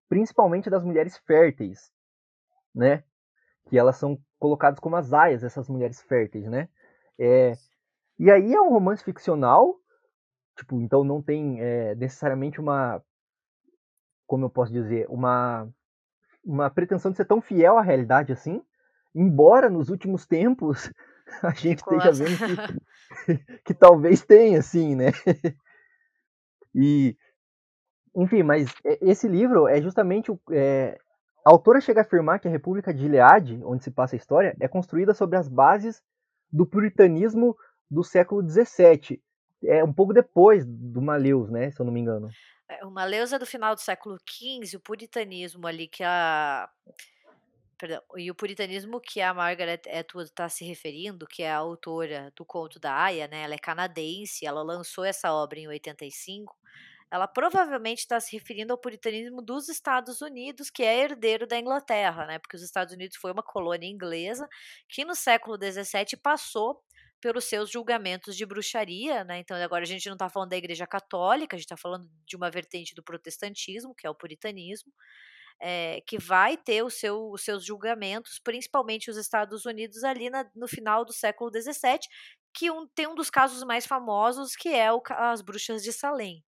principalmente 0.07 0.69
das 0.69 0.85
mulheres 0.85 1.17
férteis, 1.17 1.91
né? 2.75 3.03
Que 3.71 3.79
elas 3.79 3.97
são 3.97 4.21
colocadas 4.43 4.81
como 4.81 4.97
as 4.97 5.13
aias, 5.13 5.45
essas 5.45 5.69
mulheres 5.69 6.03
férteis, 6.03 6.49
né? 6.49 6.69
É, 7.17 7.53
e 8.19 8.29
aí 8.29 8.53
é 8.53 8.61
um 8.61 8.71
romance 8.71 9.05
ficcional, 9.05 9.77
tipo, 10.57 10.81
então 10.81 11.05
não 11.05 11.23
tem 11.23 11.61
é, 11.61 11.95
necessariamente 11.95 12.61
uma, 12.61 13.01
como 14.27 14.45
eu 14.45 14.51
posso 14.51 14.73
dizer, 14.73 15.07
uma 15.09 15.73
uma 16.45 16.69
pretensão 16.69 17.13
de 17.13 17.17
ser 17.17 17.25
tão 17.25 17.41
fiel 17.41 17.79
à 17.79 17.83
realidade 17.83 18.33
assim, 18.33 18.61
embora 19.15 19.71
nos 19.71 19.91
últimos 19.91 20.27
tempos 20.27 20.93
a 21.41 21.51
gente 21.51 21.79
esteja 21.79 22.11
vendo 22.11 22.37
que, 22.37 23.39
que 23.67 23.75
talvez 23.75 24.25
tenha, 24.25 24.59
assim, 24.59 24.97
né? 24.97 25.13
E, 26.75 27.17
enfim, 28.17 28.43
mas 28.43 28.75
esse 29.01 29.29
livro 29.29 29.69
é 29.69 29.81
justamente 29.81 30.33
o. 30.33 30.41
É, 30.51 30.99
a 31.45 31.51
autora 31.51 31.81
chega 31.81 32.01
a 32.01 32.05
afirmar 32.05 32.39
que 32.41 32.49
a 32.49 32.51
República 32.51 32.93
de 32.93 33.03
Gilead, 33.03 33.61
onde 33.65 33.85
se 33.85 33.91
passa 33.91 34.15
a 34.15 34.19
história, 34.19 34.57
é 34.61 34.69
construída 34.69 35.13
sobre 35.15 35.37
as 35.37 35.49
bases 35.49 36.03
do 36.51 36.67
puritanismo 36.67 37.57
do 37.91 38.05
século 38.05 38.43
XVII. 38.49 39.21
É 39.65 39.85
um 39.85 39.93
pouco 39.93 40.13
depois 40.13 40.65
do 40.67 41.01
Maleus, 41.01 41.51
né? 41.51 41.71
Se 41.71 41.81
eu 41.81 41.87
não 41.87 41.93
me 41.93 42.01
engano. 42.01 42.29
O 42.83 42.91
Maleus 42.91 43.33
é 43.33 43.39
do 43.39 43.47
final 43.47 43.75
do 43.75 43.81
século 43.81 44.17
XV, 44.29 44.77
o 44.77 44.81
puritanismo 44.81 45.67
ali 45.67 45.89
que 45.89 46.03
a 46.03 46.69
Perdão, 47.83 48.01
e 48.17 48.31
o 48.31 48.35
puritanismo 48.37 49.01
que 49.01 49.21
a 49.21 49.35
Margaret 49.35 49.83
Atwood 49.93 50.31
está 50.31 50.49
se 50.49 50.65
referindo, 50.65 51.27
que 51.27 51.43
é 51.43 51.51
a 51.51 51.57
autora 51.57 52.33
do 52.37 52.45
conto 52.45 52.79
da 52.79 52.95
Aya, 52.95 53.27
né? 53.27 53.43
Ela 53.43 53.55
é 53.55 53.59
canadense, 53.59 54.47
ela 54.47 54.63
lançou 54.63 55.05
essa 55.05 55.33
obra 55.33 55.59
em 55.59 55.67
85. 55.67 56.55
Ela 57.13 57.29
provavelmente 57.29 57.99
está 57.99 58.19
se 58.19 58.33
referindo 58.35 58.73
ao 58.73 58.79
puritanismo 58.79 59.43
dos 59.43 59.69
Estados 59.69 60.23
Unidos, 60.23 60.71
que 60.71 60.83
é 60.83 60.99
herdeiro 60.99 61.47
da 61.47 61.59
Inglaterra, 61.59 62.27
né? 62.27 62.39
Porque 62.39 62.57
os 62.57 62.63
Estados 62.63 62.95
Unidos 62.95 63.19
foi 63.19 63.31
uma 63.31 63.43
colônia 63.43 63.87
inglesa 63.87 64.49
que 64.89 65.05
no 65.05 65.15
século 65.15 65.59
XVII 65.59 66.17
passou 66.23 66.83
pelos 67.21 67.45
seus 67.45 67.71
julgamentos 67.71 68.35
de 68.35 68.47
bruxaria, 68.47 69.25
né? 69.25 69.39
Então 69.41 69.57
agora 69.59 69.83
a 69.83 69.87
gente 69.87 70.07
não 70.07 70.15
está 70.15 70.31
falando 70.31 70.49
da 70.49 70.57
Igreja 70.57 70.87
Católica, 70.87 71.55
a 71.55 71.59
gente 71.59 71.67
está 71.67 71.77
falando 71.77 72.09
de 72.27 72.35
uma 72.35 72.51
vertente 72.51 72.95
do 72.95 73.03
protestantismo, 73.03 73.95
que 73.95 74.07
é 74.07 74.11
o 74.11 74.15
puritanismo 74.15 74.93
é, 75.61 76.01
que 76.07 76.19
vai 76.19 76.57
ter 76.57 76.89
seu, 76.91 77.31
os 77.31 77.43
seus 77.45 77.65
julgamentos, 77.65 78.41
principalmente 78.43 79.11
os 79.11 79.17
Estados 79.17 79.65
Unidos, 79.65 80.03
ali 80.03 80.29
na, 80.29 80.45
no 80.57 80.67
final 80.67 81.05
do 81.05 81.13
século 81.13 81.51
XVII, 81.51 82.01
que 82.53 82.71
um, 82.71 82.87
tem 82.89 83.07
um 83.07 83.15
dos 83.15 83.31
casos 83.31 83.63
mais 83.63 83.87
famosos, 83.87 84.57
que 84.57 84.71
é 84.71 84.93
o, 84.93 85.01
as 85.11 85.41
bruxas 85.41 85.83
de 85.83 85.93
Salem. 85.93 86.43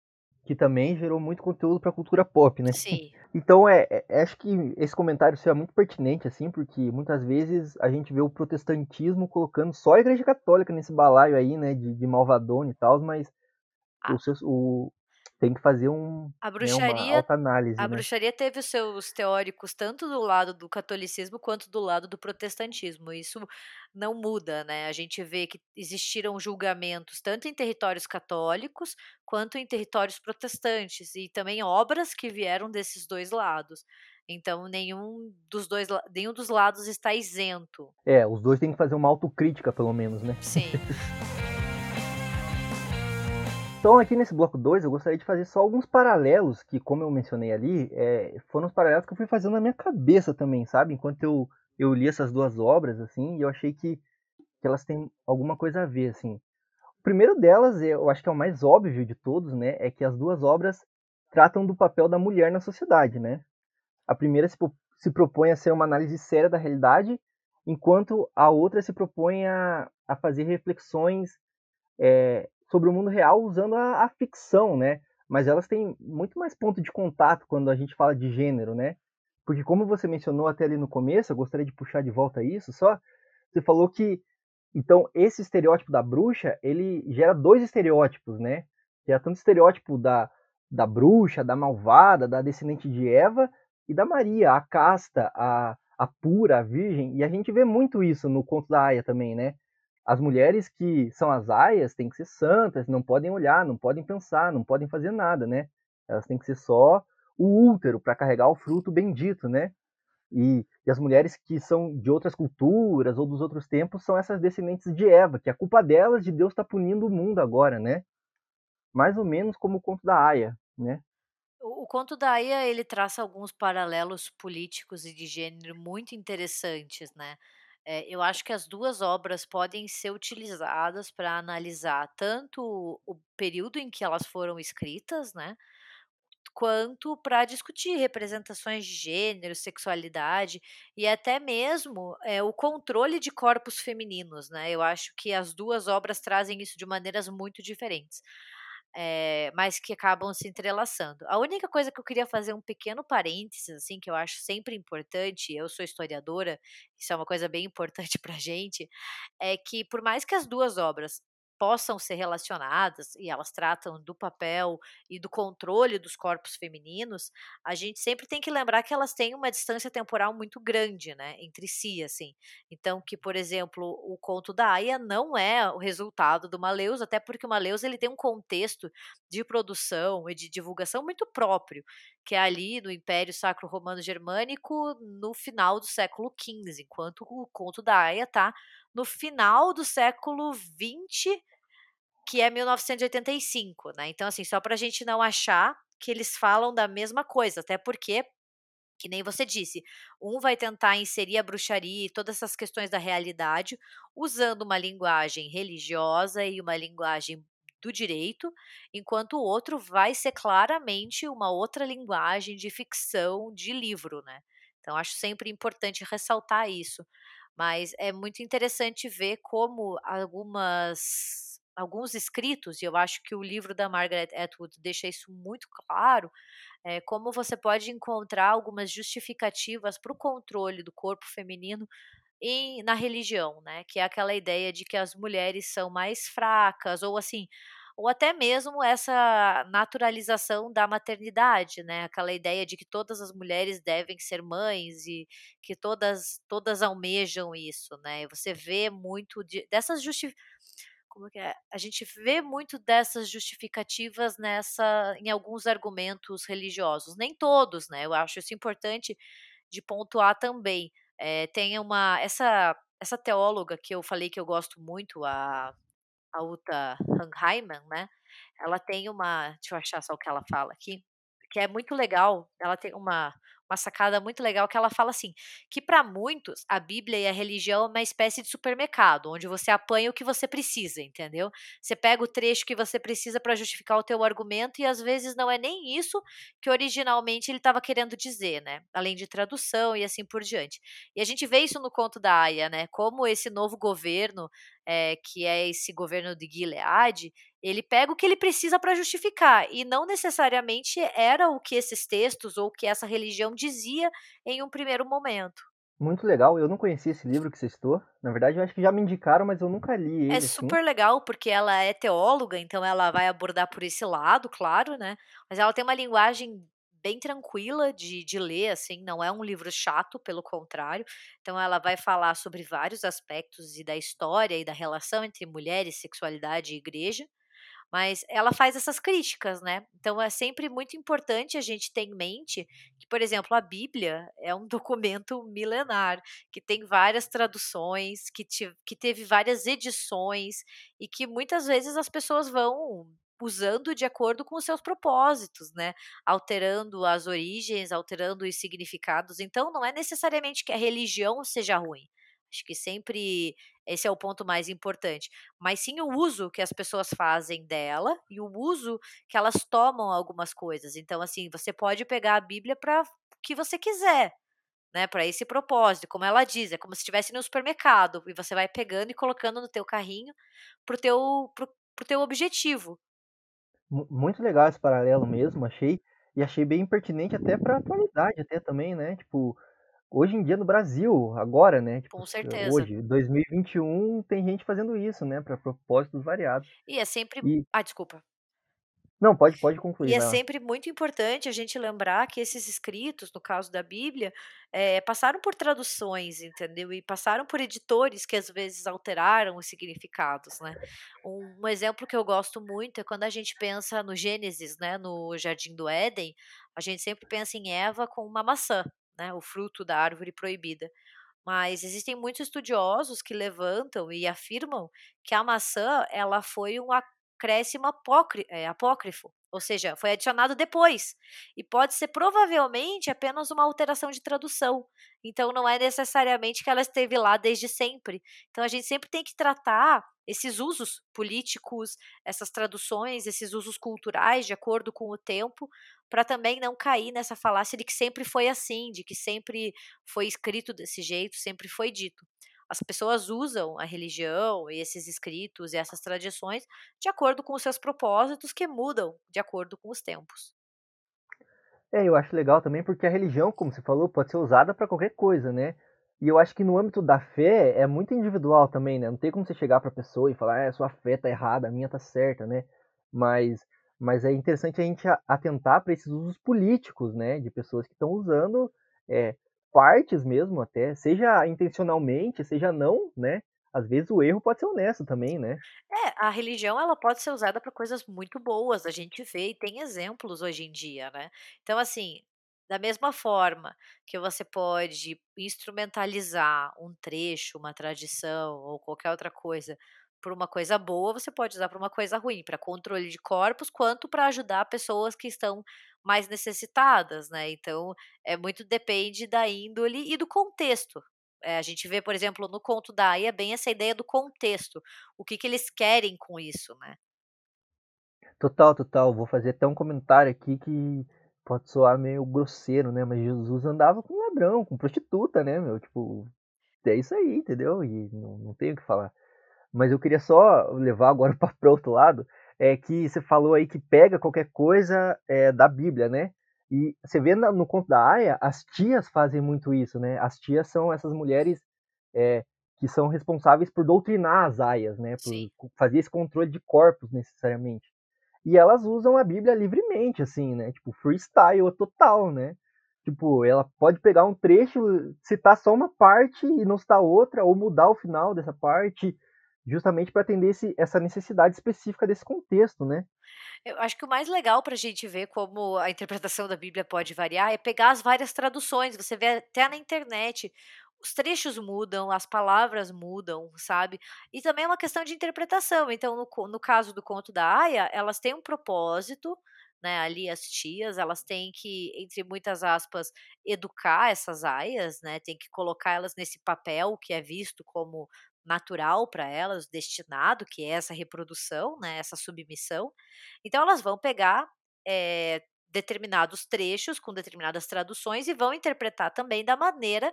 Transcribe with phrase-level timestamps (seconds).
[0.44, 2.72] Que também gerou muito conteúdo para a cultura pop, né?
[2.72, 3.10] Sim.
[3.34, 7.90] Então, é, é, acho que esse comentário é muito pertinente, assim, porque muitas vezes a
[7.90, 12.06] gente vê o protestantismo colocando só a Igreja Católica nesse balaio aí, né, de, de
[12.06, 13.32] malvadona e tal, mas
[14.02, 14.12] ah.
[14.12, 14.92] o, seu, o,
[15.42, 17.74] tem que fazer um, a bruxaria, né, uma alta análise.
[17.76, 17.88] A né?
[17.88, 23.12] bruxaria teve os seus teóricos tanto do lado do catolicismo quanto do lado do protestantismo.
[23.12, 23.44] Isso
[23.92, 24.86] não muda, né?
[24.86, 31.28] A gente vê que existiram julgamentos tanto em territórios católicos quanto em territórios protestantes e
[31.28, 33.84] também obras que vieram desses dois lados.
[34.28, 37.92] Então nenhum dos dois nenhum dos lados está isento.
[38.06, 40.36] É, os dois têm que fazer uma autocrítica pelo menos, né?
[40.40, 40.70] Sim.
[43.82, 47.10] Então, aqui nesse bloco 2, eu gostaria de fazer só alguns paralelos, que, como eu
[47.10, 50.94] mencionei ali, é, foram os paralelos que eu fui fazendo na minha cabeça também, sabe?
[50.94, 53.96] Enquanto eu, eu li essas duas obras, assim, e eu achei que,
[54.60, 56.34] que elas têm alguma coisa a ver, assim.
[57.00, 59.74] O primeiro delas, eu acho que é o mais óbvio de todos, né?
[59.80, 60.86] É que as duas obras
[61.32, 63.40] tratam do papel da mulher na sociedade, né?
[64.06, 64.56] A primeira se,
[64.98, 67.20] se propõe a ser uma análise séria da realidade,
[67.66, 71.32] enquanto a outra se propõe a, a fazer reflexões
[71.98, 75.02] é, sobre o mundo real usando a, a, ficção, né?
[75.28, 78.96] Mas elas têm muito mais ponto de contato quando a gente fala de gênero, né?
[79.44, 82.72] Porque como você mencionou até ali no começo, eu gostaria de puxar de volta isso,
[82.72, 82.98] só
[83.52, 84.22] você falou que
[84.74, 88.64] então esse estereótipo da bruxa, ele gera dois estereótipos, né?
[89.06, 90.30] Gera tanto o estereótipo da,
[90.70, 93.50] da bruxa, da malvada, da descendente de Eva
[93.86, 98.02] e da Maria, a casta, a, a pura, a virgem, e a gente vê muito
[98.02, 99.56] isso no conto da Aya também, né?
[100.04, 104.02] As mulheres que são as aias têm que ser santas, não podem olhar, não podem
[104.02, 105.68] pensar, não podem fazer nada, né?
[106.08, 107.04] Elas têm que ser só
[107.38, 109.72] o útero para carregar o fruto bendito, né?
[110.30, 114.40] E, e, as mulheres que são de outras culturas ou dos outros tempos são essas
[114.40, 118.02] descendentes de Eva, que a culpa delas de Deus está punindo o mundo agora, né?
[118.92, 121.00] Mais ou menos como o conto da Aya, né?
[121.60, 127.36] O, conto da Aya ele traça alguns paralelos políticos e de gênero muito interessantes, né?
[127.86, 133.78] Eh, eu acho que as 2 obras podem ser utilizadas para analisar tanto o período
[133.78, 135.56] em que elas foram escritas, né,
[136.54, 140.60] quanto para discutir representações de gênero, sexualidade
[140.96, 144.70] e até mesmo, eh, o controle de corpos femininos, né.
[144.70, 148.22] Eu acho que as 2 obras trazem isso de maneiras muito diferentes,
[148.96, 151.24] eh, mas que acabam se entrelaçando.
[151.28, 154.76] A única coisa que eu queria fazer um pequeno parênteses, assim, que eu acho sempre
[154.76, 156.58] importante, eu sou historiadora,
[156.98, 158.88] isso é uma coisa bem importante pra gente,
[159.40, 161.20] é que por mais que as 2 obras
[161.62, 167.30] possam ser relacionadas e elas tratam do papel e do controle dos corpos femininos,
[167.64, 171.36] a gente sempre tem que lembrar que elas têm uma distância temporal muito grande, né,
[171.38, 172.34] entre si, assim.
[172.68, 177.20] Então que, por exemplo, o conto da Aia não é o resultado do Maleus, até
[177.20, 178.90] porque o Maleus ele tem um contexto
[179.30, 181.84] de produção e de divulgação muito próprio,
[182.26, 187.48] que é ali no Império Sacro Romano Germânico, no final do século XV, enquanto o
[187.52, 188.52] conto da Aia tá
[188.92, 191.40] no final do século XX,
[192.26, 194.08] que é 1985, né.
[194.08, 198.24] Então, assim, só pra gente não achar que eles falam da mesma coisa, até porque,
[198.98, 199.82] que nem você disse,
[200.22, 203.78] um vai tentar inserir a bruxaria e todas essas questões da realidade,
[204.16, 207.44] usando uma linguagem religiosa e uma linguagem
[207.82, 208.52] do direito,
[208.94, 214.40] enquanto o outro vai ser claramente uma outra linguagem de ficção de livro, né.
[214.80, 217.04] Então acho sempre importante ressaltar isso.
[217.56, 223.74] Mas é muito interessante ver como algumas alguns escritos, e eu acho que o livro
[223.74, 226.30] da Margaret Atwood deixa isso muito claro,
[226.84, 231.88] eh, como você pode encontrar algumas justificativas para o controle do corpo feminino
[232.40, 237.02] em na religião, né, que é aquela ideia de que as mulheres são mais fracas
[237.02, 237.46] ou assim,
[237.96, 243.80] ou até mesmo essa naturalização da maternidade, né, aquela ideia de que todas as mulheres
[243.82, 245.28] devem ser mães e
[245.62, 250.34] que todas todas almejam isso, né, você vê muito de dessas justi
[251.12, 251.54] como que é?
[251.72, 258.14] A gente vê muito dessas justificativas nessa em alguns argumentos religiosos, nem todos, né, eu
[258.14, 259.16] acho isso importante
[259.70, 260.92] de pontuar também.
[261.20, 265.74] Eh, tem uma essa essa teóloga que eu falei que eu gosto muito, a
[266.34, 268.08] a Uta Hagen-Heimann, né,
[268.60, 271.04] ela tem uma deixa eu achar só o que ela fala aqui,
[271.52, 273.34] que é muito legal, ela tem uma
[273.72, 275.32] uma sacada muito legal que ela fala assim,
[275.70, 279.70] que pra muitos a Bíblia e a religião é uma espécie de supermercado, onde você
[279.70, 281.50] apanha o que você precisa, entendeu.
[281.80, 285.34] Você pega o trecho que você precisa pra justificar o teu argumento e às vezes
[285.36, 286.22] não é nem isso
[286.60, 290.80] que originalmente ele estava querendo dizer, né, além de tradução e assim por diante.
[291.16, 294.48] E a gente vê isso no conto da Aia, né, como esse novo governo,
[294.86, 297.32] eh, que é esse governo de Gileade,
[297.62, 302.06] ele pega o que ele precisa pra justificar, e não necessariamente era o que esses
[302.06, 304.10] textos ou o que essa religião dizia
[304.46, 305.62] em um primeiro momento.
[305.98, 308.82] Muito legal, eu não conhecia esse livro que você citou, na verdade eu acho que
[308.82, 310.70] já me indicaram, mas eu nunca li É ele, assim.
[310.70, 315.16] super legal, porque ela é teóloga, então ela vai abordar por esse lado, claro, né,
[315.50, 316.64] mas ela tem uma linguagem
[317.02, 321.04] bem tranquila de de ler, assim, não é um livro chato, pelo contrário,
[321.40, 326.00] então ela vai falar sobre vários aspectos e da história e da relação entre mulheres,
[326.00, 327.26] sexualidade e igreja,
[327.92, 329.86] mas ela faz essas críticas, né.
[329.98, 332.66] Então é sempre muito importante a gente ter em mente
[332.98, 338.72] que, por exemplo, a Bíblia é um documento milenar, que tem várias traduções, que tiv
[338.86, 340.64] que teve várias edições
[341.00, 343.06] e que muitas vezes as pessoas vão
[343.40, 349.72] usando de acordo com os seus propósitos, né, alterando as origens, alterando os significados, então
[349.72, 352.06] não é necessariamente que a religião seja ruim,
[352.52, 353.54] acho que sempre
[353.86, 358.16] esse é o ponto mais importante, mas sim o uso que as pessoas fazem dela
[358.30, 360.96] e o uso que elas tomam algumas coisas.
[360.96, 363.06] Então, assim, você pode pegar a Bíblia pra o
[363.42, 364.32] que você quiser,
[364.94, 368.54] né, pra esse propósito, como ela diz, é como se estivesse no supermercado e você
[368.54, 370.34] vai pegando e colocando no teu carrinho
[370.86, 372.98] para o teu para o para o teu objetivo.
[373.90, 376.00] Mu muito legal esse paralelo mesmo, achei,
[376.36, 379.56] e achei bem pertinente até pra atualidade até também, né, tipo,
[380.12, 382.72] hoje em dia no Brasil, agora, né, tipo, Com s certeza.
[382.72, 386.68] hoje, 2021, tem gente fazendo isso, né, pra propósitos variados.
[386.86, 388.22] E é sempre E ai, desculpa.
[389.20, 393.30] Não, pode pode concluir, E é sempre muito importante a gente lembrar que esses escritos,
[393.32, 394.32] no caso da Bíblia,
[394.72, 400.58] eh, passaram por traduções, entendeu, e passaram por editores que às vezes alteraram os significados,
[400.60, 400.74] né.
[401.24, 405.36] Um exemplo que eu gosto muito é quando a gente pensa no Gênesis, né, no
[405.38, 406.34] jardim do Éden,
[406.76, 408.84] a gente sempre pensa em Eva com uma maçã,
[409.22, 410.90] né, o fruto da árvore proibida,
[411.46, 414.90] mas existem muitos estudiosos que levantam e afirmam
[415.24, 417.84] que a maçã ela foi um acréscimo
[418.48, 421.14] é, apócrifo, ou seja, foi adicionado depois,
[421.56, 424.84] e pode ser provavelmente apenas uma alteração de tradução.
[425.24, 428.22] Então não é necessariamente que ela esteve lá desde sempre.
[428.50, 434.46] Então a gente sempre tem que tratar esses usos políticos, essas traduções, esses usos culturais
[434.46, 435.68] de acordo com o tempo,
[436.10, 439.72] para também não cair nessa falácia de que sempre foi assim, de que sempre
[440.06, 442.26] foi escrito desse jeito, sempre foi dito
[442.72, 446.66] as pessoas usam a religião e esses escritos e essas tradições
[446.98, 450.54] de acordo com os seus propósitos que mudam de acordo com os tempos.
[451.92, 454.88] É, eu acho legal também porque a religião, como você falou, pode ser usada para
[454.88, 455.74] qualquer coisa, né?
[456.22, 459.10] E eu acho que no âmbito da fé é muito individual também, né?
[459.10, 461.66] Não tem como você chegar para a pessoa e falar, ah, sua fé tá errada,
[461.66, 462.64] a minha tá certa, né?
[463.12, 463.66] Mas,
[463.98, 467.40] mas é interessante a gente atentar para esses usos políticos, né?
[467.40, 468.72] De pessoas que estão usando
[469.10, 469.34] é,
[469.72, 473.42] partes mesmo até, seja intencionalmente, seja não, né?
[473.74, 475.58] Às vezes o erro pode ser honesto também, né?
[475.90, 479.54] É, a religião ela pode ser usada para coisas muito boas, a gente vê e
[479.56, 481.30] tem exemplos hoje em dia, né?
[481.62, 482.22] Então, assim,
[482.72, 489.76] da mesma forma que você pode instrumentalizar um trecho, uma tradição ou qualquer outra coisa
[490.22, 493.68] por uma coisa boa, você pode usar para uma coisa ruim, para controle de corpos,
[493.68, 495.62] quanto para ajudar pessoas que estão
[496.02, 497.50] mais necessitadas, né?
[497.50, 497.92] Então,
[498.24, 501.02] é muito depende da índole e do contexto.
[501.42, 504.80] É, a gente vê, por exemplo, no conto da Aya, bem essa ideia do contexto.
[505.18, 506.94] O que, que eles querem com isso, né?
[508.38, 509.14] Total, total.
[509.14, 511.06] Vou fazer até um comentário aqui que
[511.44, 513.04] pode soar meio grosseiro, né?
[513.04, 515.78] Mas Jesus andava com ladrão, com prostituta, né, meu?
[515.80, 516.26] Tipo,
[516.84, 517.84] é isso aí, entendeu?
[517.84, 519.12] E não, não tenho o que falar.
[519.72, 522.26] Mas eu queria só levar agora para outro lado,
[522.58, 526.32] é que você falou aí que pega qualquer coisa é, da Bíblia, né?
[526.70, 530.18] E você vê no conto da Aya, as tias fazem muito isso, né?
[530.18, 531.60] As tias são essas mulheres
[532.14, 532.44] é,
[532.78, 535.16] que são responsáveis por doutrinar as aias, né?
[535.16, 535.50] Por Sim.
[535.76, 537.91] fazer esse controle de corpos necessariamente.
[538.44, 540.72] E elas usam a Bíblia livremente, assim, né?
[540.72, 542.54] Tipo, freestyle total, né?
[543.04, 544.80] Tipo, ela pode pegar um trecho,
[545.22, 549.16] citar só uma parte e não citar outra, ou mudar o final dessa parte,
[549.66, 553.04] justamente para atender esse, essa necessidade específica desse contexto, né?
[553.64, 556.84] Eu acho que o mais legal para a gente ver como a interpretação da Bíblia
[556.84, 558.96] pode variar é pegar as várias traduções.
[558.96, 560.52] Você vê até na internet
[561.02, 563.98] os trechos mudam, as palavras mudam, sabe?
[564.32, 565.90] E também é uma questão de interpretação.
[565.90, 569.36] Então, no, no caso do conto da Aya, elas têm um propósito,
[569.82, 569.98] né?
[570.00, 573.10] Ali as tias, elas têm que, entre muitas aspas,
[573.44, 575.18] educar essas aias, né?
[575.20, 578.08] Tem que colocar elas nesse papel que é visto como
[578.44, 582.92] natural para elas, destinado, que é essa reprodução, né, essa submissão.
[583.44, 584.48] Então elas vão pegar
[584.86, 585.42] é,
[585.72, 590.12] determinados trechos com determinadas traduções e vão interpretar também da maneira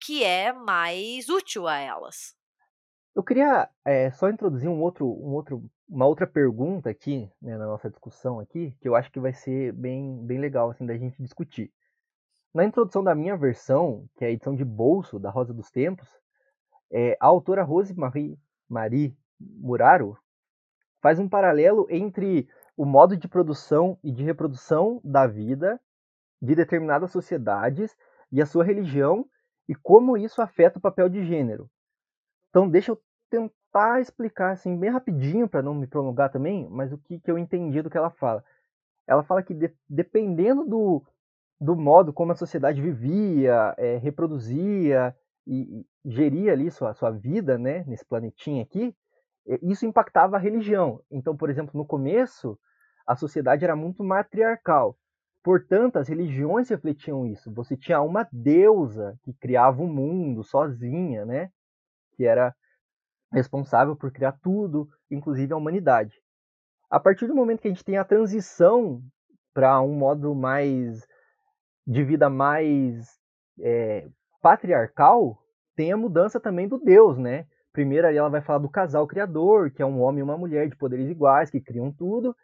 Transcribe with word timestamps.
que 0.00 0.24
é 0.24 0.52
mais 0.52 1.28
útil 1.28 1.66
a 1.66 1.78
elas. 1.78 2.34
Eu 3.14 3.22
queria 3.22 3.68
é, 3.84 4.10
só 4.10 4.28
introduzir 4.28 4.68
um 4.68 4.80
outro, 4.82 5.06
um 5.06 5.32
outro, 5.32 5.64
uma 5.88 6.06
outra 6.06 6.26
pergunta 6.26 6.90
aqui 6.90 7.30
né, 7.40 7.56
na 7.56 7.66
nossa 7.66 7.88
discussão 7.88 8.38
aqui, 8.38 8.76
que 8.80 8.86
eu 8.86 8.94
acho 8.94 9.10
que 9.10 9.18
vai 9.18 9.32
ser 9.32 9.72
bem, 9.72 10.22
bem 10.26 10.38
legal 10.38 10.70
assim 10.70 10.84
da 10.84 10.96
gente 10.98 11.22
discutir. 11.22 11.72
Na 12.52 12.64
introdução 12.64 13.02
da 13.02 13.14
minha 13.14 13.36
versão, 13.36 14.06
que 14.16 14.24
é 14.24 14.28
a 14.28 14.30
edição 14.30 14.54
de 14.54 14.64
bolso 14.64 15.18
da 15.18 15.30
Rosa 15.30 15.54
dos 15.54 15.70
Tempos, 15.70 16.08
é, 16.90 17.16
a 17.20 17.26
autora 17.26 17.62
Rose 17.62 17.94
Marie, 17.94 18.38
Marie 18.68 19.16
Muraro 19.40 20.18
faz 21.00 21.18
um 21.18 21.28
paralelo 21.28 21.86
entre 21.88 22.48
o 22.76 22.84
modo 22.84 23.16
de 23.16 23.26
produção 23.26 23.98
e 24.02 24.12
de 24.12 24.22
reprodução 24.22 25.00
da 25.02 25.26
vida 25.26 25.80
de 26.40 26.54
determinadas 26.54 27.10
sociedades 27.10 27.96
e 28.30 28.42
a 28.42 28.46
sua 28.46 28.64
religião 28.64 29.26
e 29.68 29.74
como 29.74 30.16
isso 30.16 30.42
afeta 30.42 30.78
o 30.78 30.82
papel 30.82 31.08
de 31.08 31.24
gênero. 31.24 31.70
Então, 32.50 32.68
deixa 32.68 32.92
eu 32.92 33.02
tentar 33.30 34.00
explicar 34.00 34.52
assim 34.52 34.76
bem 34.78 34.90
rapidinho 34.90 35.48
para 35.48 35.62
não 35.62 35.74
me 35.74 35.86
prolongar 35.86 36.30
também, 36.30 36.68
mas 36.68 36.92
o 36.92 36.98
que, 36.98 37.18
que 37.18 37.30
eu 37.30 37.38
entendi 37.38 37.82
do 37.82 37.90
que 37.90 37.98
ela 37.98 38.10
fala. 38.10 38.44
Ela 39.06 39.22
fala 39.22 39.42
que 39.42 39.54
de, 39.54 39.72
dependendo 39.88 40.64
do, 40.64 41.02
do 41.60 41.76
modo 41.76 42.12
como 42.12 42.32
a 42.32 42.36
sociedade 42.36 42.80
vivia, 42.80 43.74
é, 43.76 43.96
reproduzia 43.96 45.14
e, 45.46 45.80
e 45.80 45.86
geria 46.04 46.52
ali 46.52 46.70
sua, 46.70 46.94
sua 46.94 47.10
vida, 47.10 47.58
né, 47.58 47.84
nesse 47.86 48.04
planetinha 48.04 48.62
aqui, 48.62 48.94
isso 49.62 49.86
impactava 49.86 50.36
a 50.36 50.40
religião. 50.40 51.00
Então, 51.10 51.36
por 51.36 51.48
exemplo, 51.48 51.72
no 51.74 51.86
começo, 51.86 52.58
a 53.06 53.14
sociedade 53.14 53.64
era 53.64 53.76
muito 53.76 54.02
matriarcal. 54.02 54.96
Portanto, 55.42 55.96
as 55.96 56.08
religiões 56.08 56.68
refletiam 56.68 57.24
isso. 57.24 57.52
Você 57.54 57.76
tinha 57.76 58.00
uma 58.00 58.28
deusa 58.32 59.16
que 59.22 59.32
criava 59.32 59.80
o 59.80 59.86
mundo 59.86 60.42
sozinha, 60.42 61.24
né? 61.24 61.50
Que 62.16 62.24
era 62.24 62.52
responsável 63.32 63.94
por 63.94 64.10
criar 64.10 64.32
tudo, 64.42 64.88
inclusive 65.10 65.52
a 65.52 65.56
humanidade. 65.56 66.20
A 66.90 66.98
partir 66.98 67.28
do 67.28 67.34
momento 67.34 67.60
que 67.60 67.68
a 67.68 67.70
gente 67.70 67.84
tem 67.84 67.96
a 67.96 68.04
transição 68.04 69.00
para 69.54 69.80
um 69.80 69.94
modo 69.94 70.34
mais 70.34 71.06
de 71.86 72.02
vida 72.02 72.28
mais 72.28 73.06
é, 73.60 74.08
patriarcal, 74.42 75.38
tem 75.76 75.92
a 75.92 75.96
mudança 75.96 76.40
também 76.40 76.66
do 76.66 76.78
Deus, 76.78 77.16
né? 77.16 77.46
Primeiro 77.76 78.06
ali 78.06 78.16
ela 78.16 78.30
vai 78.30 78.40
falar 78.40 78.60
do 78.60 78.70
casal 78.70 79.06
criador, 79.06 79.70
que 79.70 79.82
é 79.82 79.86
um 79.86 80.00
homem 80.00 80.20
e 80.20 80.22
uma 80.22 80.38
mulher 80.38 80.66
de 80.66 80.74
poderes 80.74 81.10
iguais, 81.10 81.50
que 81.50 81.60
criam 81.60 81.92
tudo, 81.92 82.34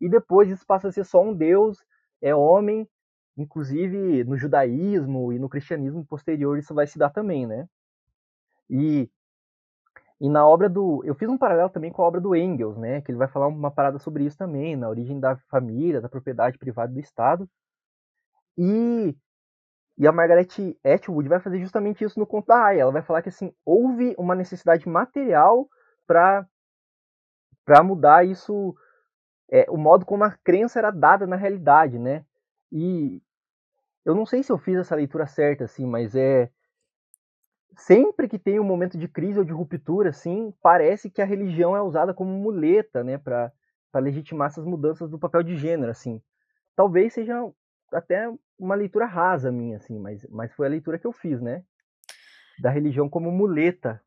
e 0.00 0.08
depois 0.08 0.48
isso 0.48 0.64
passa 0.64 0.86
a 0.86 0.92
ser 0.92 1.04
só 1.04 1.20
um 1.20 1.34
Deus, 1.34 1.84
é 2.22 2.32
homem, 2.32 2.88
inclusive 3.36 4.22
no 4.22 4.36
judaísmo 4.36 5.32
e 5.32 5.40
no 5.40 5.48
cristianismo 5.48 6.06
posterior 6.06 6.56
isso 6.56 6.72
vai 6.72 6.86
se 6.86 7.00
dar 7.00 7.10
também, 7.10 7.48
né? 7.48 7.68
E, 8.70 9.10
e 10.20 10.28
na 10.28 10.46
obra 10.46 10.68
do. 10.68 11.02
Eu 11.04 11.16
fiz 11.16 11.28
um 11.28 11.36
paralelo 11.36 11.70
também 11.70 11.90
com 11.90 12.02
a 12.02 12.06
obra 12.06 12.20
do 12.20 12.36
Engels, 12.36 12.76
né? 12.78 13.00
Que 13.00 13.10
ele 13.10 13.18
vai 13.18 13.26
falar 13.26 13.48
uma 13.48 13.72
parada 13.72 13.98
sobre 13.98 14.24
isso 14.24 14.38
também, 14.38 14.76
na 14.76 14.88
origem 14.88 15.18
da 15.18 15.36
família, 15.50 16.00
da 16.00 16.08
propriedade 16.08 16.58
privada 16.58 16.92
do 16.92 17.00
Estado. 17.00 17.50
E 18.56 19.16
e 19.98 20.06
a 20.06 20.12
Margaret 20.12 20.48
Atwood 20.84 21.28
vai 21.28 21.40
fazer 21.40 21.58
justamente 21.60 22.04
isso 22.04 22.18
no 22.18 22.26
conto 22.26 22.46
da 22.46 22.64
Aya. 22.66 22.82
Ela 22.82 22.92
vai 22.92 23.02
falar 23.02 23.22
que 23.22 23.30
assim 23.30 23.54
houve 23.64 24.14
uma 24.18 24.34
necessidade 24.34 24.88
material 24.88 25.68
para 26.06 26.46
para 27.64 27.82
mudar 27.82 28.24
isso, 28.24 28.76
é, 29.50 29.66
o 29.68 29.76
modo 29.76 30.06
como 30.06 30.22
a 30.22 30.30
crença 30.30 30.78
era 30.78 30.92
dada 30.92 31.26
na 31.26 31.34
realidade, 31.34 31.98
né? 31.98 32.24
E 32.70 33.20
eu 34.04 34.14
não 34.14 34.24
sei 34.24 34.44
se 34.44 34.52
eu 34.52 34.58
fiz 34.58 34.76
essa 34.76 34.94
leitura 34.94 35.26
certa, 35.26 35.64
assim, 35.64 35.84
mas 35.84 36.14
é 36.14 36.48
sempre 37.76 38.28
que 38.28 38.38
tem 38.38 38.60
um 38.60 38.64
momento 38.64 38.96
de 38.96 39.08
crise 39.08 39.40
ou 39.40 39.44
de 39.44 39.52
ruptura, 39.52 40.10
assim, 40.10 40.54
parece 40.62 41.10
que 41.10 41.20
a 41.20 41.24
religião 41.26 41.76
é 41.76 41.82
usada 41.82 42.14
como 42.14 42.30
muleta, 42.30 43.02
né, 43.02 43.18
para 43.18 43.52
legitimar 43.96 44.46
essas 44.46 44.64
mudanças 44.64 45.10
do 45.10 45.18
papel 45.18 45.42
de 45.42 45.56
gênero, 45.56 45.90
assim. 45.90 46.22
Talvez 46.76 47.14
seja 47.14 47.50
até 47.92 48.30
uma 48.58 48.74
leitura 48.74 49.06
rasa 49.06 49.52
minha, 49.52 49.76
assim, 49.76 49.98
mas, 49.98 50.26
mas 50.30 50.52
foi 50.54 50.66
a 50.66 50.70
leitura 50.70 50.98
que 50.98 51.06
eu 51.06 51.12
fiz, 51.12 51.40
né? 51.40 51.64
Da 52.60 52.70
religião 52.70 53.08
como 53.08 53.30
muleta 53.30 54.02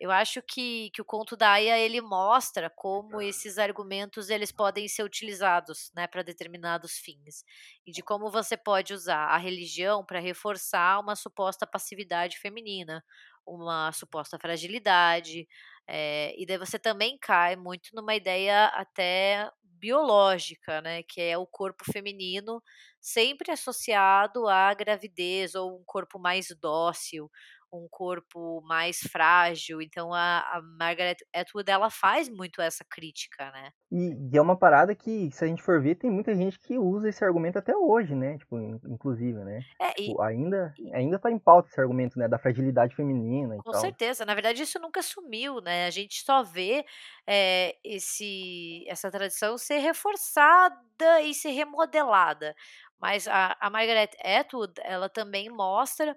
eu 0.00 0.12
acho 0.12 0.40
que, 0.42 0.90
que 0.90 1.02
o 1.02 1.04
conto 1.04 1.36
da 1.36 1.50
Aya 1.50 1.76
ele 1.76 2.00
mostra 2.00 2.70
como 2.70 3.20
esses 3.20 3.58
argumentos 3.58 4.30
eles 4.30 4.52
podem 4.52 4.86
ser 4.86 5.02
utilizados 5.02 5.90
né, 5.94 6.06
para 6.06 6.22
determinados 6.22 6.98
fins 6.98 7.44
e 7.84 7.90
de 7.90 8.00
como 8.00 8.30
você 8.30 8.56
pode 8.56 8.94
usar 8.94 9.26
a 9.26 9.36
religião 9.36 10.04
para 10.04 10.20
reforçar 10.20 11.00
uma 11.00 11.16
suposta 11.16 11.66
passividade 11.66 12.38
feminina, 12.38 13.04
uma 13.44 13.90
suposta 13.90 14.38
fragilidade, 14.38 15.48
é, 15.88 16.34
e 16.40 16.46
daí 16.46 16.58
você 16.58 16.78
também 16.78 17.18
cai 17.20 17.56
muito 17.56 17.90
numa 17.94 18.14
ideia 18.14 18.66
até 18.68 19.50
biológica, 19.62 20.80
né, 20.82 21.02
que 21.04 21.20
é 21.20 21.38
o 21.38 21.46
corpo 21.46 21.84
feminino 21.92 22.62
sempre 23.00 23.52
associado 23.52 24.48
à 24.48 24.74
gravidez 24.74 25.54
ou 25.54 25.78
um 25.80 25.84
corpo 25.86 26.18
mais 26.18 26.48
dócil, 26.60 27.30
um 27.72 27.86
corpo 27.90 28.60
mais 28.62 28.98
frágil. 28.98 29.80
Então 29.80 30.12
a, 30.12 30.40
a 30.40 30.62
Margaret 30.78 31.16
Atwood 31.34 31.70
ela 31.70 31.90
faz 31.90 32.28
muito 32.28 32.60
essa 32.60 32.84
crítica, 32.88 33.50
né? 33.52 33.70
E, 33.90 34.14
e, 34.32 34.36
é 34.36 34.40
uma 34.40 34.58
parada 34.58 34.94
que, 34.94 35.30
se 35.32 35.44
a 35.44 35.46
gente 35.46 35.62
for 35.62 35.80
ver, 35.80 35.94
tem 35.94 36.10
muita 36.10 36.34
gente 36.34 36.58
que 36.58 36.78
usa 36.78 37.08
esse 37.08 37.24
argumento 37.24 37.58
até 37.58 37.74
hoje, 37.74 38.14
né? 38.14 38.36
Tipo, 38.38 38.58
inclusive, 38.86 39.38
né? 39.44 39.60
É, 39.80 39.90
e, 39.92 40.08
tipo, 40.08 40.20
ainda, 40.20 40.74
ainda 40.92 41.18
tá 41.18 41.30
em 41.30 41.38
pauta 41.38 41.68
esse 41.68 41.80
argumento, 41.80 42.18
né? 42.18 42.28
Da 42.28 42.38
fragilidade 42.38 42.94
feminina 42.94 43.58
com 43.68 43.72
certeza. 43.74 44.24
Na 44.24 44.34
verdade, 44.34 44.62
isso 44.62 44.78
nunca 44.78 45.02
sumiu, 45.02 45.60
né? 45.60 45.86
A 45.86 45.90
gente 45.90 46.22
só 46.22 46.42
vê 46.42 46.84
é, 47.26 47.76
esse, 47.84 48.84
essa 48.88 49.10
tradição 49.10 49.58
ser 49.58 49.78
reforçada 49.78 51.20
e 51.22 51.34
ser 51.34 51.50
remodelada. 51.50 52.54
Mas 53.00 53.28
a, 53.28 53.56
a 53.60 53.70
Margaret 53.70 54.10
Atwood, 54.24 54.72
ela 54.82 55.08
também 55.08 55.48
mostra 55.48 56.16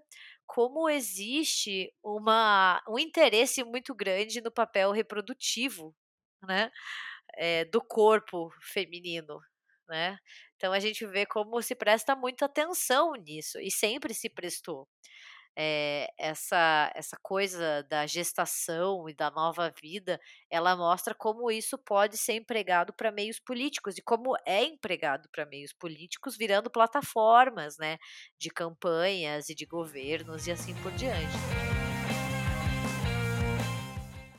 como 0.53 0.89
existe 0.89 1.93
uma, 2.03 2.83
um 2.85 2.99
interesse 2.99 3.63
muito 3.63 3.95
grande 3.95 4.41
no 4.41 4.51
papel 4.51 4.91
reprodutivo, 4.91 5.95
né, 6.43 6.69
é, 7.35 7.63
do 7.65 7.81
corpo 7.81 8.51
feminino, 8.73 9.39
né? 9.87 10.17
Então 10.57 10.73
a 10.73 10.79
gente 10.79 11.05
vê 11.07 11.25
como 11.25 11.61
se 11.61 11.73
presta 11.73 12.17
muita 12.17 12.47
atenção 12.47 13.13
nisso 13.13 13.59
e 13.61 13.71
sempre 13.71 14.13
se 14.13 14.29
prestou 14.29 14.89
é, 15.55 16.07
essa, 16.17 16.91
essa 16.95 17.17
coisa 17.21 17.83
da 17.89 18.05
gestação 18.05 19.09
e 19.09 19.13
da 19.13 19.29
nova 19.29 19.73
vida, 19.81 20.19
ela 20.49 20.75
mostra 20.75 21.13
como 21.13 21.51
isso 21.51 21.77
pode 21.77 22.17
ser 22.17 22.33
empregado 22.33 22.93
para 22.93 23.11
meios 23.11 23.39
políticos 23.39 23.97
e 23.97 24.01
como 24.01 24.35
é 24.45 24.63
empregado 24.63 25.27
para 25.31 25.45
meios 25.45 25.73
políticos, 25.73 26.37
virando 26.37 26.69
plataformas 26.69 27.77
né, 27.77 27.97
de 28.37 28.49
campanhas 28.49 29.49
e 29.49 29.55
de 29.55 29.65
governos 29.65 30.47
e 30.47 30.51
assim 30.51 30.73
por 30.81 30.91
diante. 30.93 31.35